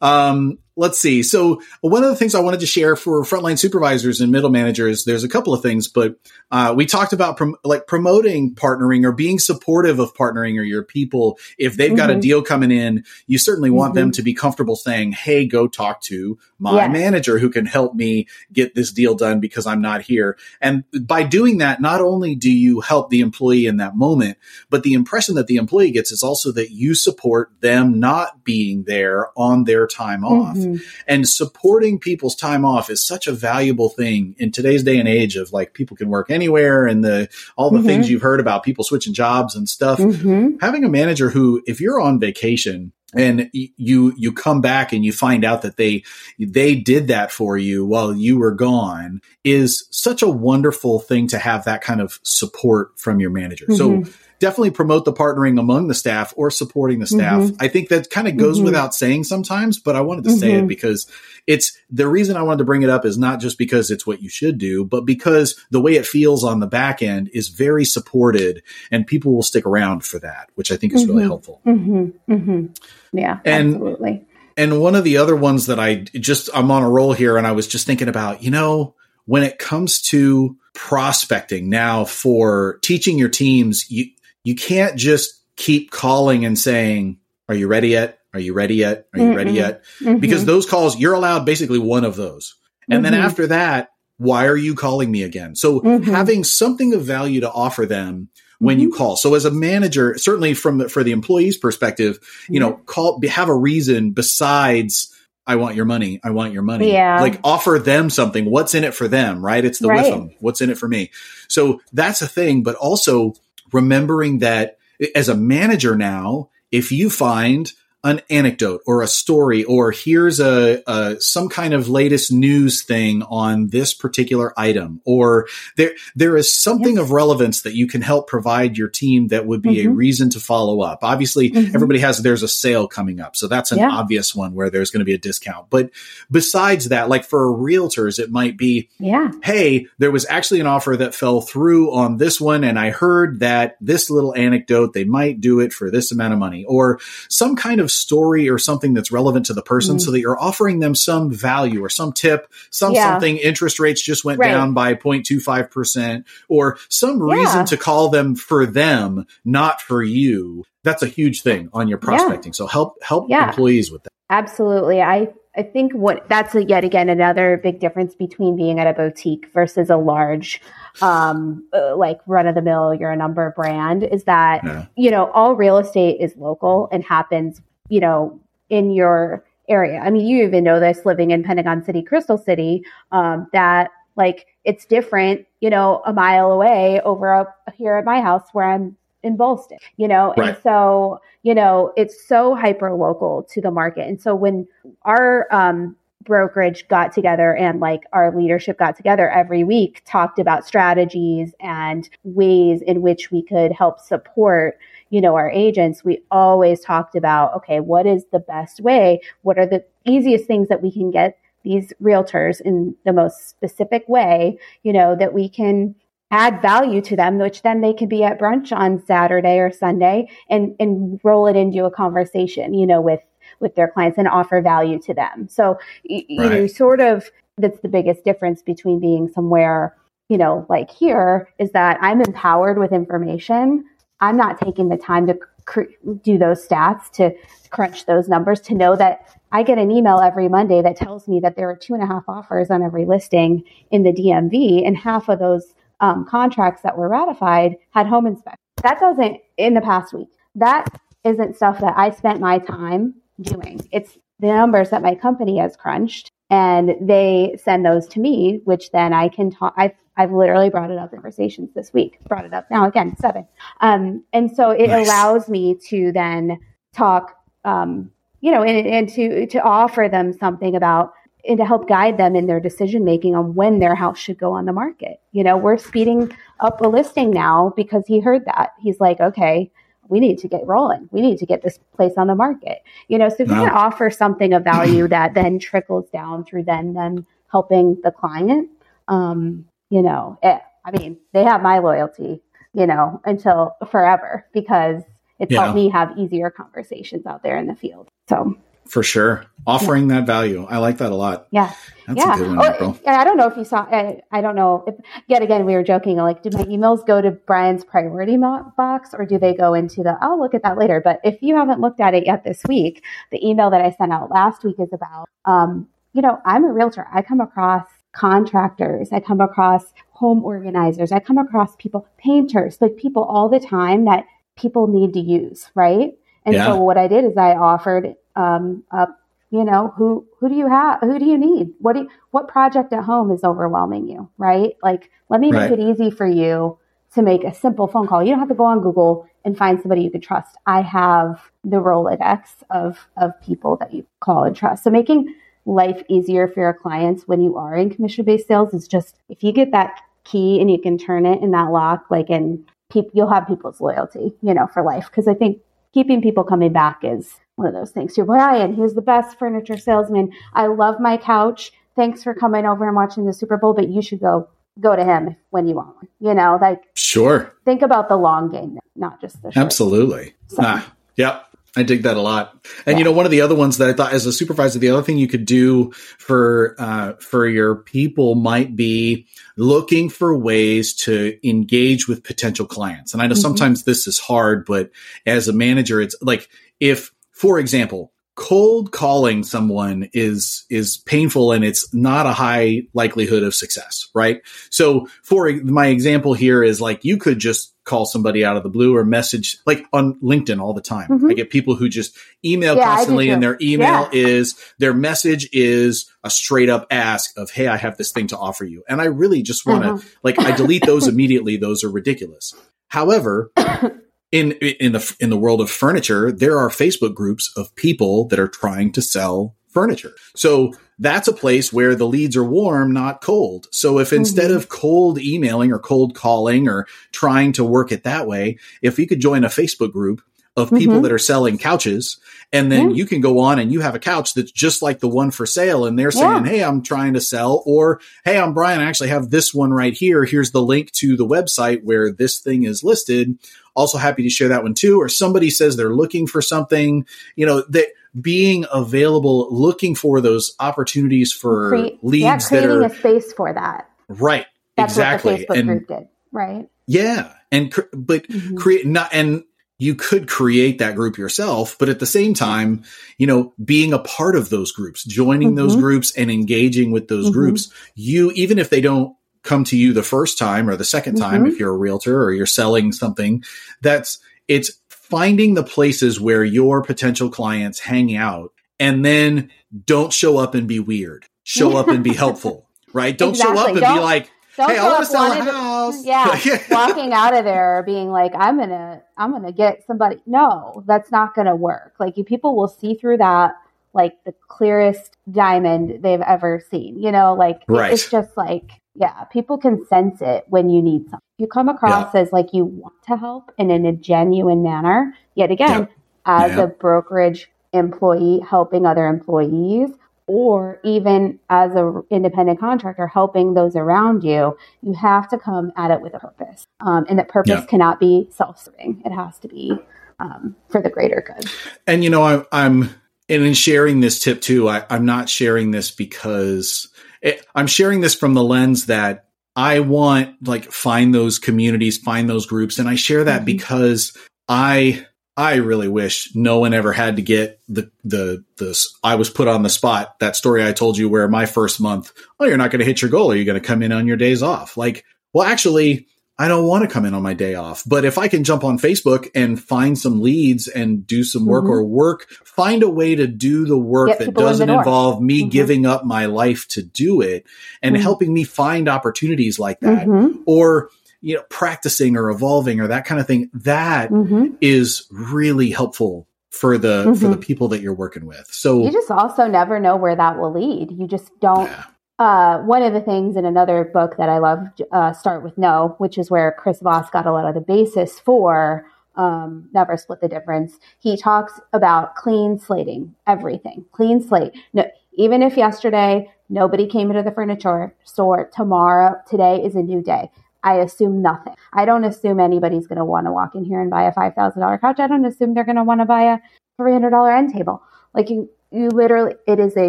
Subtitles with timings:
[0.00, 1.24] Um, let's see.
[1.24, 5.04] So one of the things I wanted to share for frontline supervisors and middle managers,
[5.04, 6.14] there's a couple of things, but
[6.52, 10.84] uh, we talked about prom- like promoting partnering or being supportive of partnering or your
[10.84, 11.36] people.
[11.58, 11.96] If they've mm-hmm.
[11.96, 12.20] got a mm-hmm.
[12.20, 14.04] deal coming in, you certainly want mm-hmm.
[14.04, 16.92] them to be comfortable saying, "Hey, go talk to my yes.
[16.92, 21.24] manager who can help me get this deal done because I'm not here." And by
[21.24, 24.38] doing that, not only do you help the employee in that moment,
[24.70, 28.84] but the impression that the employee gets is also that you support them not being
[28.84, 30.56] there on their time off.
[30.56, 30.76] Mm-hmm.
[31.06, 35.36] And supporting people's time off is such a valuable thing in today's day and age
[35.36, 37.86] of like people can work anywhere and the all the mm-hmm.
[37.86, 39.98] things you've heard about people switching jobs and stuff.
[39.98, 40.56] Mm-hmm.
[40.60, 45.12] Having a manager who if you're on vacation and you you come back and you
[45.12, 46.04] find out that they
[46.38, 51.38] they did that for you while you were gone is such a wonderful thing to
[51.38, 53.66] have that kind of support from your manager.
[53.66, 54.04] Mm-hmm.
[54.04, 57.42] So definitely promote the partnering among the staff or supporting the staff.
[57.42, 57.56] Mm-hmm.
[57.60, 58.66] I think that kind of goes mm-hmm.
[58.66, 60.38] without saying sometimes, but I wanted to mm-hmm.
[60.38, 60.66] say it mm-hmm.
[60.66, 61.10] because
[61.46, 64.22] it's the reason I wanted to bring it up is not just because it's what
[64.22, 67.84] you should do, but because the way it feels on the back end is very
[67.84, 71.28] supported and people will stick around for that, which I think is really mm-hmm.
[71.28, 71.60] helpful.
[71.66, 72.66] Mm-hmm.
[73.12, 74.24] Yeah, and, absolutely.
[74.56, 77.46] And one of the other ones that I just, I'm on a roll here and
[77.46, 83.18] I was just thinking about, you know, when it comes to prospecting now for teaching
[83.18, 84.06] your teams, you,
[84.48, 87.18] you can't just keep calling and saying,
[87.50, 88.20] Are you ready yet?
[88.32, 89.06] Are you ready yet?
[89.12, 89.84] Are you mm ready yet?
[90.00, 90.20] Mm-hmm.
[90.20, 92.54] Because those calls, you're allowed basically one of those.
[92.88, 93.12] And mm-hmm.
[93.12, 95.54] then after that, why are you calling me again?
[95.54, 96.10] So mm-hmm.
[96.10, 98.96] having something of value to offer them when you mm-hmm.
[98.96, 99.16] call.
[99.16, 102.18] So as a manager, certainly from the, for the employee's perspective,
[102.48, 105.14] you know, call, have a reason besides,
[105.46, 106.20] I want your money.
[106.24, 106.90] I want your money.
[106.90, 107.20] Yeah.
[107.20, 108.50] Like offer them something.
[108.50, 109.64] What's in it for them, right?
[109.64, 110.04] It's the right.
[110.04, 110.30] with them.
[110.40, 111.10] What's in it for me?
[111.48, 113.34] So that's a thing, but also
[113.72, 114.78] remembering that
[115.14, 117.72] as a manager now, if you find
[118.08, 123.22] an anecdote or a story or here's a, a, some kind of latest news thing
[123.24, 125.46] on this particular item or
[125.76, 127.02] there there is something yes.
[127.02, 129.90] of relevance that you can help provide your team that would be mm-hmm.
[129.90, 131.74] a reason to follow up obviously mm-hmm.
[131.74, 133.90] everybody has there's a sale coming up so that's an yeah.
[133.90, 135.90] obvious one where there's going to be a discount but
[136.30, 140.96] besides that like for realtors it might be yeah hey there was actually an offer
[140.96, 145.40] that fell through on this one and i heard that this little anecdote they might
[145.40, 148.94] do it for this amount of money or some kind of of story or something
[148.94, 150.00] that's relevant to the person mm.
[150.00, 153.12] so that you're offering them some value or some tip, some yeah.
[153.12, 154.50] something interest rates just went right.
[154.50, 157.34] down by 0.25% or some yeah.
[157.34, 160.64] reason to call them for them, not for you.
[160.84, 162.52] That's a huge thing on your prospecting.
[162.52, 162.56] Yeah.
[162.56, 164.10] So help help employees with that.
[164.30, 165.00] Absolutely.
[165.00, 168.92] I I think what that's a, yet again another big difference between being at a
[168.92, 170.60] boutique versus a large,
[171.02, 174.86] um, uh, like run of the mill, you're a number brand is that, yeah.
[174.96, 178.38] you know, all real estate is local and happens you know,
[178.70, 180.00] in your area.
[180.00, 184.46] I mean, you even know this living in Pentagon City, Crystal City, um, that like
[184.64, 188.96] it's different, you know, a mile away over up here at my house where I'm
[189.22, 190.50] in Ballston, you know, right.
[190.50, 194.08] and so, you know, it's so hyper local to the market.
[194.08, 194.66] And so when
[195.02, 200.66] our, um, brokerage got together and like our leadership got together every week talked about
[200.66, 204.78] strategies and ways in which we could help support
[205.10, 209.20] you know, our agents, we always talked about, okay, what is the best way?
[209.42, 214.08] What are the easiest things that we can get these realtors in the most specific
[214.08, 215.94] way, you know, that we can
[216.30, 220.28] add value to them, which then they can be at brunch on Saturday or Sunday
[220.48, 223.20] and, and roll it into a conversation, you know, with,
[223.60, 225.48] with their clients and offer value to them.
[225.48, 226.26] So, you, right.
[226.28, 229.96] you know, sort of that's the biggest difference between being somewhere,
[230.28, 233.84] you know, like here is that I'm empowered with information
[234.20, 235.82] I'm not taking the time to cr-
[236.22, 237.32] do those stats, to
[237.70, 241.40] crunch those numbers, to know that I get an email every Monday that tells me
[241.40, 244.96] that there are two and a half offers on every listing in the DMV, and
[244.96, 248.58] half of those um, contracts that were ratified had home inspection.
[248.82, 250.28] That doesn't in the past week.
[250.54, 250.86] That
[251.24, 253.80] isn't stuff that I spent my time doing.
[253.90, 258.90] It's the numbers that my company has crunched and they send those to me, which
[258.90, 259.74] then I can talk.
[259.76, 263.16] I've, I've literally brought it up in conversations this week, brought it up now again,
[263.16, 263.46] seven.
[263.80, 265.06] Um, and so it nice.
[265.06, 266.58] allows me to then
[266.94, 271.12] talk, um, you know, and, and to to offer them something about
[271.46, 274.52] and to help guide them in their decision making on when their house should go
[274.52, 275.20] on the market.
[275.32, 278.72] You know, we're speeding up a listing now because he heard that.
[278.80, 279.70] He's like, okay,
[280.08, 281.08] we need to get rolling.
[281.12, 282.82] We need to get this place on the market.
[283.08, 286.64] You know, so if you can offer something of value that then trickles down through
[286.64, 288.70] then then helping the client,
[289.08, 292.42] um, you know, it, I mean, they have my loyalty,
[292.74, 295.02] you know, until forever because
[295.38, 295.62] it's yeah.
[295.62, 298.08] helped me have easier conversations out there in the field.
[298.28, 298.56] So
[298.88, 300.16] for sure, offering yeah.
[300.16, 301.46] that value, I like that a lot.
[301.50, 301.72] Yeah,
[302.06, 302.56] That's a good yeah.
[302.56, 303.82] One, oh, I don't know if you saw.
[303.82, 304.84] I, I don't know.
[304.86, 304.94] If,
[305.26, 306.16] yet again, we were joking.
[306.16, 310.16] Like, do my emails go to Brian's priority box, or do they go into the?
[310.20, 311.00] I'll look at that later.
[311.04, 314.12] But if you haven't looked at it yet this week, the email that I sent
[314.12, 315.28] out last week is about.
[315.44, 317.06] Um, you know, I'm a realtor.
[317.12, 319.10] I come across contractors.
[319.12, 321.12] I come across home organizers.
[321.12, 324.24] I come across people, painters, like people all the time that
[324.56, 326.14] people need to use, right?
[326.44, 326.66] And yeah.
[326.66, 329.20] so what I did is I offered um, up,
[329.50, 331.00] you know, who who do you have?
[331.00, 331.74] Who do you need?
[331.80, 334.74] What do you, what project at home is overwhelming you, right?
[334.82, 335.78] Like, let me make right.
[335.78, 336.78] it easy for you
[337.14, 338.22] to make a simple phone call.
[338.22, 340.56] You don't have to go on Google and find somebody you can trust.
[340.66, 344.84] I have the Rolodex of of people that you call and trust.
[344.84, 345.34] So making
[345.66, 349.42] life easier for your clients when you are in commission based sales is just if
[349.42, 353.10] you get that key and you can turn it in that lock, like and people,
[353.14, 355.06] you'll have people's loyalty, you know, for life.
[355.10, 355.60] Because I think
[355.92, 358.16] keeping people coming back is one of those things.
[358.16, 360.32] You're Brian, he's the best furniture salesman.
[360.54, 361.72] I love my couch.
[361.96, 364.48] Thanks for coming over and watching the Super Bowl, but you should go
[364.80, 366.08] go to him when you want one.
[366.20, 367.52] You know, like sure.
[367.64, 369.64] Think about the long game, not just the short.
[369.64, 370.34] absolutely.
[370.46, 370.58] So.
[370.60, 371.47] Ah, yep.
[371.76, 372.66] I dig that a lot.
[372.86, 372.98] And yeah.
[372.98, 375.02] you know, one of the other ones that I thought as a supervisor, the other
[375.02, 381.38] thing you could do for uh, for your people might be looking for ways to
[381.46, 383.12] engage with potential clients.
[383.12, 383.42] And I know mm-hmm.
[383.42, 384.90] sometimes this is hard, but
[385.26, 386.48] as a manager, it's like
[386.80, 393.42] if, for example, cold calling someone is is painful and it's not a high likelihood
[393.42, 398.44] of success right so for my example here is like you could just call somebody
[398.44, 401.28] out of the blue or message like on linkedin all the time mm-hmm.
[401.28, 404.08] i get people who just email yeah, constantly and their email yeah.
[404.12, 408.38] is their message is a straight up ask of hey i have this thing to
[408.38, 410.08] offer you and i really just want to uh-huh.
[410.22, 412.54] like i delete those immediately those are ridiculous
[412.86, 413.50] however
[414.30, 418.38] in in the in the world of furniture, there are Facebook groups of people that
[418.38, 420.12] are trying to sell furniture.
[420.34, 423.68] So that's a place where the leads are warm, not cold.
[423.70, 424.56] So if instead mm-hmm.
[424.56, 429.06] of cold emailing or cold calling or trying to work it that way, if you
[429.06, 430.20] could join a Facebook group
[430.58, 431.02] of people mm-hmm.
[431.04, 432.18] that are selling couches
[432.52, 432.96] and then yeah.
[432.96, 435.46] you can go on and you have a couch that's just like the one for
[435.46, 436.50] sale and they're saying yeah.
[436.50, 439.94] hey i'm trying to sell or hey i'm brian i actually have this one right
[439.94, 443.38] here here's the link to the website where this thing is listed
[443.76, 447.06] also happy to share that one too or somebody says they're looking for something
[447.36, 447.86] you know that
[448.20, 453.52] being available looking for those opportunities for leads yeah, creating that are a space for
[453.52, 454.46] that right
[454.76, 458.56] that's exactly what the facebook and, group did right yeah and but mm-hmm.
[458.56, 459.44] create not and
[459.78, 462.82] you could create that group yourself, but at the same time,
[463.16, 465.56] you know, being a part of those groups, joining mm-hmm.
[465.56, 467.34] those groups and engaging with those mm-hmm.
[467.34, 469.14] groups, you, even if they don't
[469.44, 471.16] come to you the first time or the 2nd mm-hmm.
[471.16, 473.42] time, if you're a realtor or you're selling something,
[473.80, 474.18] that's,
[474.48, 479.50] it's finding the places where your potential clients hang out and then
[479.86, 481.24] don't show up and be weird.
[481.44, 483.16] Show up and be helpful, right?
[483.16, 483.56] Don't exactly.
[483.56, 486.04] show up and don't, be like, don't hey, I want to sell a house.
[486.04, 490.16] Yeah, walking out of there being like, I'm gonna, I'm gonna get somebody.
[490.26, 491.94] No, that's not gonna work.
[491.98, 493.54] Like you, people will see through that
[493.94, 496.98] like the clearest diamond they've ever seen.
[496.98, 497.92] You know, like right.
[497.92, 501.20] it's just like, yeah, people can sense it when you need something.
[501.38, 502.22] You come across yeah.
[502.22, 505.14] as like you want to help and in a genuine manner.
[505.34, 505.88] Yet again,
[506.26, 506.44] yeah.
[506.44, 506.64] as yeah.
[506.64, 509.90] a brokerage employee helping other employees
[510.28, 515.90] or even as an independent contractor helping those around you, you have to come at
[515.90, 516.64] it with a purpose.
[516.80, 517.66] Um, and that purpose yeah.
[517.66, 519.72] cannot be self serving, it has to be
[520.20, 521.50] um, for the greater good.
[521.86, 522.90] And, you know, I, I'm,
[523.28, 526.88] and in sharing this tip too, I, I'm not sharing this because
[527.22, 529.24] it, I'm sharing this from the lens that
[529.56, 532.78] I want like find those communities, find those groups.
[532.78, 533.46] And I share that mm-hmm.
[533.46, 534.16] because
[534.46, 535.04] I
[535.38, 539.46] I really wish no one ever had to get the, the, the, I was put
[539.46, 540.18] on the spot.
[540.18, 543.00] That story I told you where my first month, oh, you're not going to hit
[543.00, 543.30] your goal.
[543.30, 544.76] Are you going to come in on your days off?
[544.76, 546.08] Like, well, actually,
[546.40, 547.84] I don't want to come in on my day off.
[547.86, 551.64] But if I can jump on Facebook and find some leads and do some work
[551.64, 551.72] mm-hmm.
[551.72, 555.42] or work, find a way to do the work Get that doesn't in involve me
[555.42, 555.50] mm-hmm.
[555.50, 557.46] giving up my life to do it
[557.80, 558.02] and mm-hmm.
[558.02, 560.40] helping me find opportunities like that mm-hmm.
[560.46, 560.90] or
[561.20, 564.54] you know, practicing or evolving or that kind of thing, That mm-hmm.
[564.60, 567.14] is really helpful for the mm-hmm.
[567.14, 568.46] for the people that you're working with.
[568.50, 570.92] So you just also never know where that will lead.
[570.92, 571.66] You just don't.
[571.66, 571.84] Yeah.
[572.18, 574.58] Uh, one of the things in another book that I love,
[574.90, 578.18] uh, Start with No, which is where Chris Voss got a lot of the basis
[578.18, 580.80] for um, Never Split the Difference.
[580.98, 584.52] He talks about clean slating everything, clean slate.
[584.72, 590.02] No, even if yesterday nobody came into the furniture store, tomorrow, today is a new
[590.02, 590.28] day.
[590.68, 591.54] I assume nothing.
[591.72, 594.80] I don't assume anybody's going to want to walk in here and buy a $5,000
[594.80, 595.00] couch.
[595.00, 596.38] I don't assume they're going to want to buy a
[596.80, 597.82] $300 end table.
[598.14, 599.88] Like you, you literally, it is a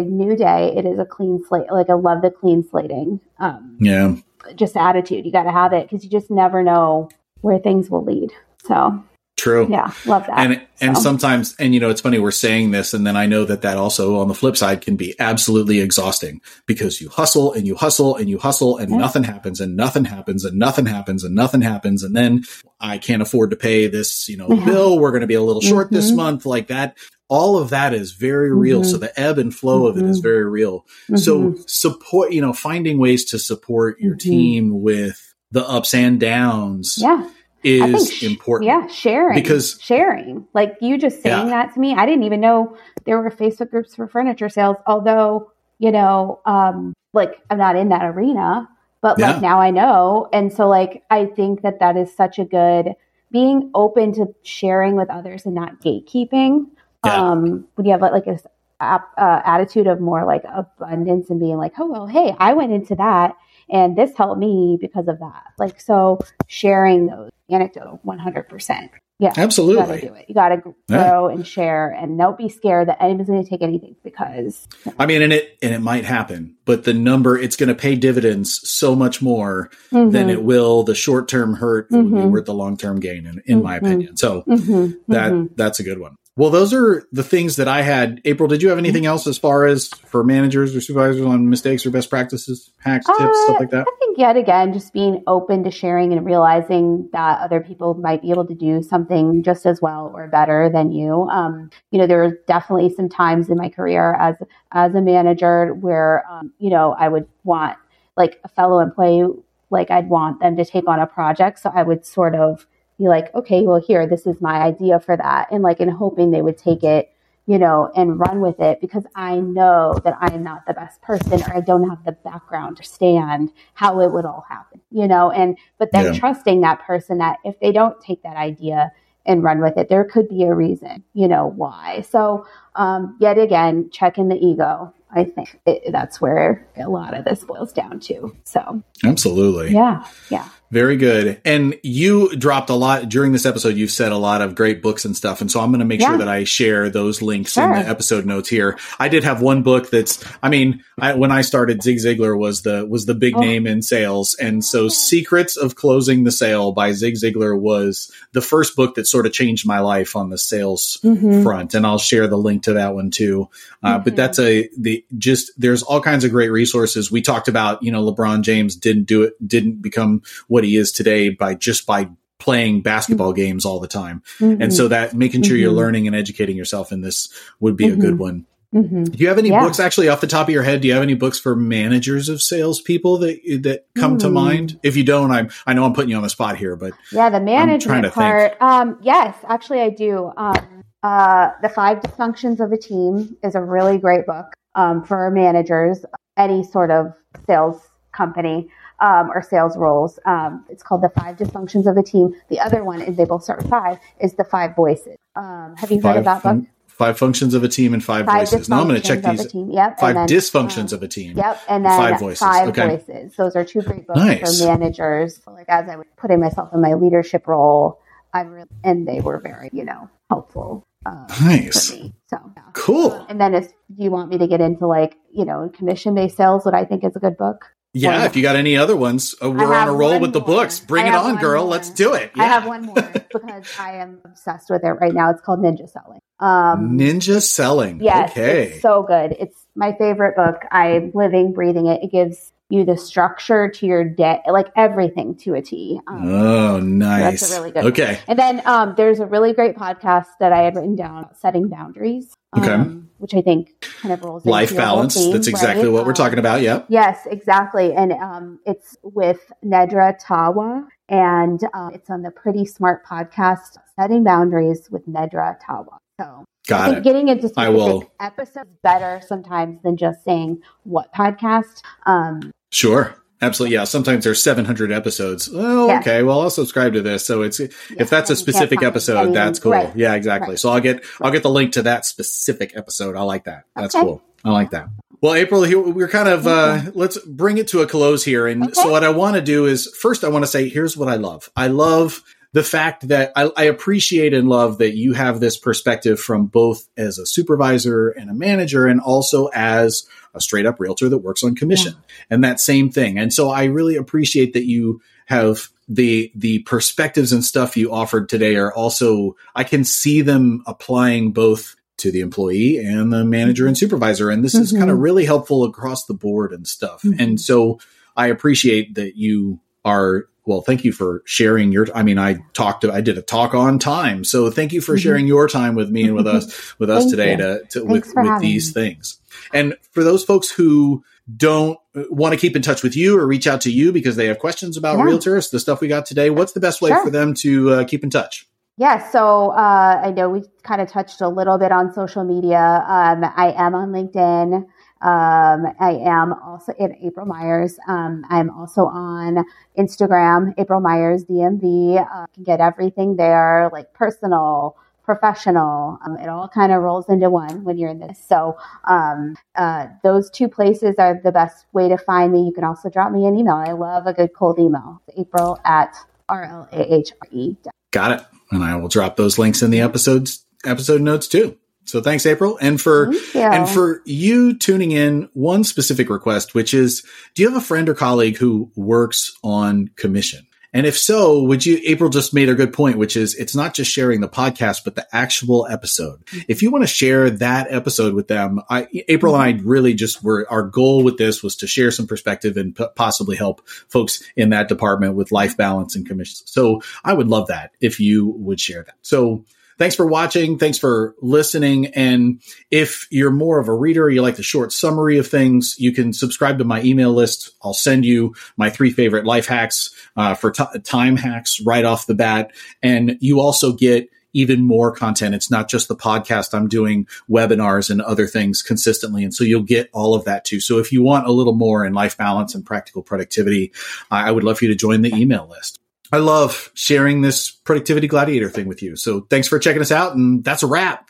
[0.00, 0.72] new day.
[0.74, 1.70] It is a clean slate.
[1.70, 3.20] Like I love the clean slating.
[3.38, 4.16] Um, yeah.
[4.54, 5.26] Just attitude.
[5.26, 7.10] You got to have it because you just never know
[7.42, 8.30] where things will lead.
[8.64, 9.04] So
[9.40, 9.68] True.
[9.70, 10.38] Yeah, love that.
[10.38, 11.02] And and so.
[11.02, 13.78] sometimes, and you know, it's funny we're saying this, and then I know that that
[13.78, 18.16] also on the flip side can be absolutely exhausting because you hustle and you hustle
[18.16, 22.02] and you hustle and nothing happens and nothing happens and nothing happens and nothing happens
[22.02, 22.44] and then
[22.78, 24.62] I can't afford to pay this, you know, yeah.
[24.62, 24.98] bill.
[24.98, 25.94] We're going to be a little short mm-hmm.
[25.94, 26.98] this month, like that.
[27.28, 28.80] All of that is very real.
[28.80, 28.90] Mm-hmm.
[28.90, 29.98] So the ebb and flow mm-hmm.
[29.98, 30.28] of it is mm-hmm.
[30.28, 30.84] very real.
[31.14, 31.62] So mm-hmm.
[31.66, 34.30] support, you know, finding ways to support your mm-hmm.
[34.30, 36.98] team with the ups and downs.
[37.00, 37.26] Yeah
[37.62, 38.68] is sh- important.
[38.68, 41.64] Yeah, sharing because sharing, like you just saying yeah.
[41.64, 44.76] that to me, I didn't even know there were Facebook groups for furniture sales.
[44.86, 48.68] Although you know, um, like I'm not in that arena,
[49.00, 49.32] but yeah.
[49.32, 52.94] like now I know, and so like I think that that is such a good
[53.32, 56.66] being open to sharing with others and not gatekeeping.
[57.04, 57.14] Yeah.
[57.14, 58.38] Um, when you have like a
[58.80, 62.94] uh, attitude of more like abundance and being like, oh well, hey, I went into
[62.96, 63.36] that
[63.70, 65.44] and this helped me because of that.
[65.58, 68.90] Like, so sharing those anecdotal 100%.
[69.20, 69.34] Yeah.
[69.36, 69.82] Absolutely.
[69.82, 70.24] You got to do it.
[70.28, 71.34] You got to grow yeah.
[71.34, 74.66] and share and don't be scared that anybody's going to take anything because.
[74.98, 77.96] I mean, and it, and it might happen, but the number, it's going to pay
[77.96, 80.10] dividends so much more mm-hmm.
[80.10, 82.30] than it will the short term hurt mm-hmm.
[82.30, 83.62] worth the long term gain, in, in mm-hmm.
[83.62, 84.16] my opinion.
[84.16, 85.12] So mm-hmm.
[85.12, 85.54] that, mm-hmm.
[85.54, 86.16] that's a good one.
[86.36, 88.20] Well, those are the things that I had.
[88.24, 91.84] April, did you have anything else as far as for managers or supervisors on mistakes
[91.84, 93.86] or best practices, hacks, tips, uh, stuff like that?
[93.86, 98.22] I think yet again, just being open to sharing and realizing that other people might
[98.22, 101.28] be able to do something just as well or better than you.
[101.28, 104.36] Um, you know, there are definitely some times in my career as
[104.72, 107.76] as a manager where um, you know I would want
[108.16, 109.28] like a fellow employee,
[109.68, 112.66] like I'd want them to take on a project, so I would sort of
[113.00, 115.48] be like, okay, well, here, this is my idea for that.
[115.50, 117.10] And like, in hoping they would take it,
[117.46, 121.00] you know, and run with it because I know that I am not the best
[121.02, 125.08] person or I don't have the background to understand how it would all happen, you
[125.08, 126.20] know, and, but then yeah.
[126.20, 128.92] trusting that person that if they don't take that idea,
[129.26, 129.88] and run with it.
[129.88, 132.00] There could be a reason, you know, why.
[132.08, 134.92] So, um, yet again, check in the ego.
[135.14, 138.34] I think it, that's where a lot of this boils down to.
[138.44, 139.72] So, absolutely.
[139.72, 140.06] Yeah.
[140.30, 140.48] Yeah.
[140.70, 141.40] Very good.
[141.44, 143.76] And you dropped a lot during this episode.
[143.76, 145.40] You've said a lot of great books and stuff.
[145.40, 146.10] And so I'm going to make yeah.
[146.10, 147.64] sure that I share those links sure.
[147.64, 148.78] in the episode notes here.
[148.98, 152.62] I did have one book that's, I mean, I, when I started, Zig Ziglar was
[152.62, 153.40] the, was the big oh.
[153.40, 154.34] name in sales.
[154.34, 159.08] And so Secrets of Closing the Sale by Zig Ziglar was the first book that
[159.08, 161.42] sort of changed my life on the sales mm-hmm.
[161.42, 161.74] front.
[161.74, 163.48] And I'll share the link to that one too.
[163.82, 164.04] Uh, mm-hmm.
[164.04, 167.10] but that's a, the, just, there's all kinds of great resources.
[167.10, 170.92] We talked about, you know, LeBron James didn't do it, didn't become what he is
[170.92, 173.42] today by just by playing basketball mm-hmm.
[173.42, 174.22] games all the time.
[174.38, 174.62] Mm-hmm.
[174.62, 175.62] And so that making sure mm-hmm.
[175.62, 178.22] you're learning and educating yourself in this would be a good mm-hmm.
[178.22, 178.46] one.
[178.74, 179.04] Mm-hmm.
[179.04, 179.60] Do you have any yeah.
[179.60, 180.80] books actually off the top of your head?
[180.80, 184.78] Do you have any books for managers of salespeople that that come to mind?
[184.84, 187.30] If you don't, I'm I know I'm putting you on the spot here, but yeah,
[187.30, 188.56] the management part.
[188.60, 190.32] Um, yes, actually, I do.
[190.36, 195.28] Um, uh, the Five Dysfunctions of a Team is a really great book um, for
[195.32, 196.04] managers,
[196.36, 197.12] any sort of
[197.48, 197.80] sales
[198.12, 198.70] company
[199.00, 200.18] um, or sales roles.
[200.26, 202.34] Um, it's called the five dysfunctions of a team.
[202.48, 205.16] The other one is they both start with five is the five voices.
[205.36, 206.64] Um, have you five, heard of that book?
[206.86, 208.68] Five functions of a team and five, five voices.
[208.68, 209.54] Now I'm going to check these.
[209.54, 210.00] Yep.
[210.00, 211.36] Five then, dysfunctions um, of a team.
[211.36, 211.60] Yep.
[211.68, 212.40] And then five voices.
[212.40, 212.96] Five okay.
[212.96, 213.36] voices.
[213.36, 214.60] Those are two great books nice.
[214.60, 215.40] for managers.
[215.46, 218.00] Like as I was putting myself in my leadership role,
[218.34, 220.84] I really, and they were very, you know, helpful.
[221.06, 221.86] Uh, nice.
[221.86, 222.62] So yeah.
[222.74, 223.12] cool.
[223.12, 226.36] Uh, and then if you want me to get into like, you know, commission based
[226.36, 227.64] sales, what I think is a good book.
[227.92, 230.78] Yeah, if you got any other ones, uh, we're on a roll with the books.
[230.78, 231.64] Bring it on, girl.
[231.64, 231.72] More.
[231.72, 232.30] Let's do it.
[232.36, 232.44] Yeah.
[232.44, 235.30] I have one more because I am obsessed with it right now.
[235.30, 236.20] It's called Ninja Selling.
[236.38, 238.00] Um, Ninja Selling.
[238.00, 238.68] Yes, okay.
[238.68, 239.34] it's so good.
[239.40, 240.62] It's my favorite book.
[240.70, 242.04] I'm living, breathing it.
[242.04, 246.00] It gives you the structure to your day, like everything to a T.
[246.06, 247.40] Um, oh, nice.
[247.40, 247.84] So that's a really good.
[247.86, 248.14] Okay.
[248.14, 248.24] One.
[248.28, 252.32] And then um, there's a really great podcast that I had written down, setting boundaries.
[252.56, 252.70] Okay.
[252.72, 255.14] Um, which I think kind of rolls life balance.
[255.14, 255.92] That's exactly right?
[255.92, 256.62] what we're talking about.
[256.62, 256.84] Yeah.
[256.88, 257.92] Yes, exactly.
[257.92, 264.24] And um, it's with Nedra Tawwab, and um, it's on the Pretty Smart podcast, setting
[264.24, 265.98] boundaries with Nedra Tawwab.
[266.18, 267.04] So Got I think it.
[267.04, 268.10] getting into specific I will.
[268.20, 271.82] episodes better sometimes than just saying what podcast.
[272.06, 273.14] Um, Sure.
[273.42, 273.74] Absolutely.
[273.74, 273.84] Yeah.
[273.84, 275.48] Sometimes there's 700 episodes.
[275.52, 276.00] Oh, Yeah.
[276.00, 276.22] okay.
[276.22, 277.24] Well, I'll subscribe to this.
[277.24, 277.66] So it's, Yeah,
[277.98, 279.32] if that's a and you can't specific episode, anything.
[279.34, 279.72] that's cool.
[279.72, 279.96] Right.
[279.96, 280.50] Yeah, exactly.
[280.50, 280.58] Right.
[280.58, 283.16] So I'll get, I'll get the link to that specific episode.
[283.16, 283.64] I like that.
[283.74, 284.04] That's Okay.
[284.04, 284.22] cool.
[284.44, 284.88] I like that.
[285.22, 285.62] Well, April,
[285.92, 288.46] we're kind of, uh, let's bring it to a close here.
[288.46, 288.72] And Okay.
[288.74, 291.16] so what I want to do is first, I want to say, here's what I
[291.16, 291.50] love.
[291.56, 296.18] I love the fact that I, I appreciate and love that you have this perspective
[296.20, 300.04] from both as a supervisor and a manager and also as
[300.34, 301.94] a straight up realtor that works on commission
[302.30, 303.18] and that same thing.
[303.18, 308.28] And so I really appreciate that you have the the perspectives and stuff you offered
[308.28, 313.66] today are also I can see them applying both to the employee and the manager
[313.66, 314.78] and supervisor and this is Mhm.
[314.78, 317.02] kind of really helpful across the board and stuff.
[317.02, 317.16] Mhm.
[317.20, 317.78] And so
[318.16, 322.80] I appreciate that you are well, thank you for sharing your I mean I talked
[322.82, 324.24] to I did a talk on time.
[324.24, 325.00] So thank you for Mhm.
[325.00, 327.36] sharing your time with me and with us with us today you.
[327.38, 328.82] to, to with with these me.
[328.82, 329.18] things.
[329.52, 331.02] And for those folks who
[331.36, 331.78] don't
[332.10, 334.38] want to keep in touch with you or reach out to you because they have
[334.38, 335.04] questions about Yeah.
[335.04, 337.04] realtors, the stuff we got today, what's the best way Sure.
[337.04, 338.48] for them to uh, keep in touch?
[338.76, 342.58] Yeah, so uh, I know we kind of touched a little bit on social media.
[342.88, 344.64] Um, I am on LinkedIn.
[345.02, 347.78] Um, I am also in April Myers.
[347.88, 349.44] Um, I'm also on
[349.78, 351.98] Instagram, April Myers DMV.
[351.98, 355.98] Uh, you can get everything there, like personal, professional.
[356.04, 358.22] Um, it all kind of rolls into one when you're in this.
[358.26, 362.44] So um, uh, those two places are the best way to find me.
[362.44, 363.54] You can also drop me an email.
[363.54, 365.02] I love a good cold email.
[365.08, 365.96] It's April at
[366.28, 367.56] R-L-A-H-R-E.
[367.90, 368.26] Got it.
[368.50, 371.56] And I will drop those links in the episodes episode notes too.
[371.84, 372.58] So thanks, April.
[372.60, 377.02] And for and for you tuning in, one specific request, which is
[377.34, 380.46] do you have a friend or colleague who works on commission?
[380.72, 383.74] And if so, would you, April just made a good point, which is it's not
[383.74, 386.22] just sharing the podcast, but the actual episode.
[386.48, 389.68] If you want to share that episode with them, I, April and I mm-hmm.
[389.68, 393.36] really just were, our goal with this was to share some perspective and p- possibly
[393.36, 396.44] help folks in that department with life balance and commissions.
[396.46, 398.94] So I would love that if you would share that.
[399.02, 399.44] So
[399.80, 400.58] thanks for watching.
[400.58, 401.86] Thanks for listening.
[401.86, 405.90] And if you're more of a reader, you like the short summary of things, you
[405.90, 407.52] can subscribe to my email list.
[407.64, 412.06] I'll send you my three favorite life hacks uh, for t- time hacks right off
[412.06, 412.52] the bat.
[412.82, 415.34] And you also get even more content.
[415.34, 416.52] It's not just the podcast.
[416.52, 419.24] I'm doing webinars and other things consistently.
[419.24, 420.60] And so you'll get all of that too.
[420.60, 423.72] So if you want a little more in life balance and practical productivity,
[424.10, 425.79] I I would love for you to join the email list.
[426.12, 428.96] I love sharing this productivity gladiator thing with you.
[428.96, 430.16] So thanks for checking us out.
[430.16, 431.08] And that's a wrap.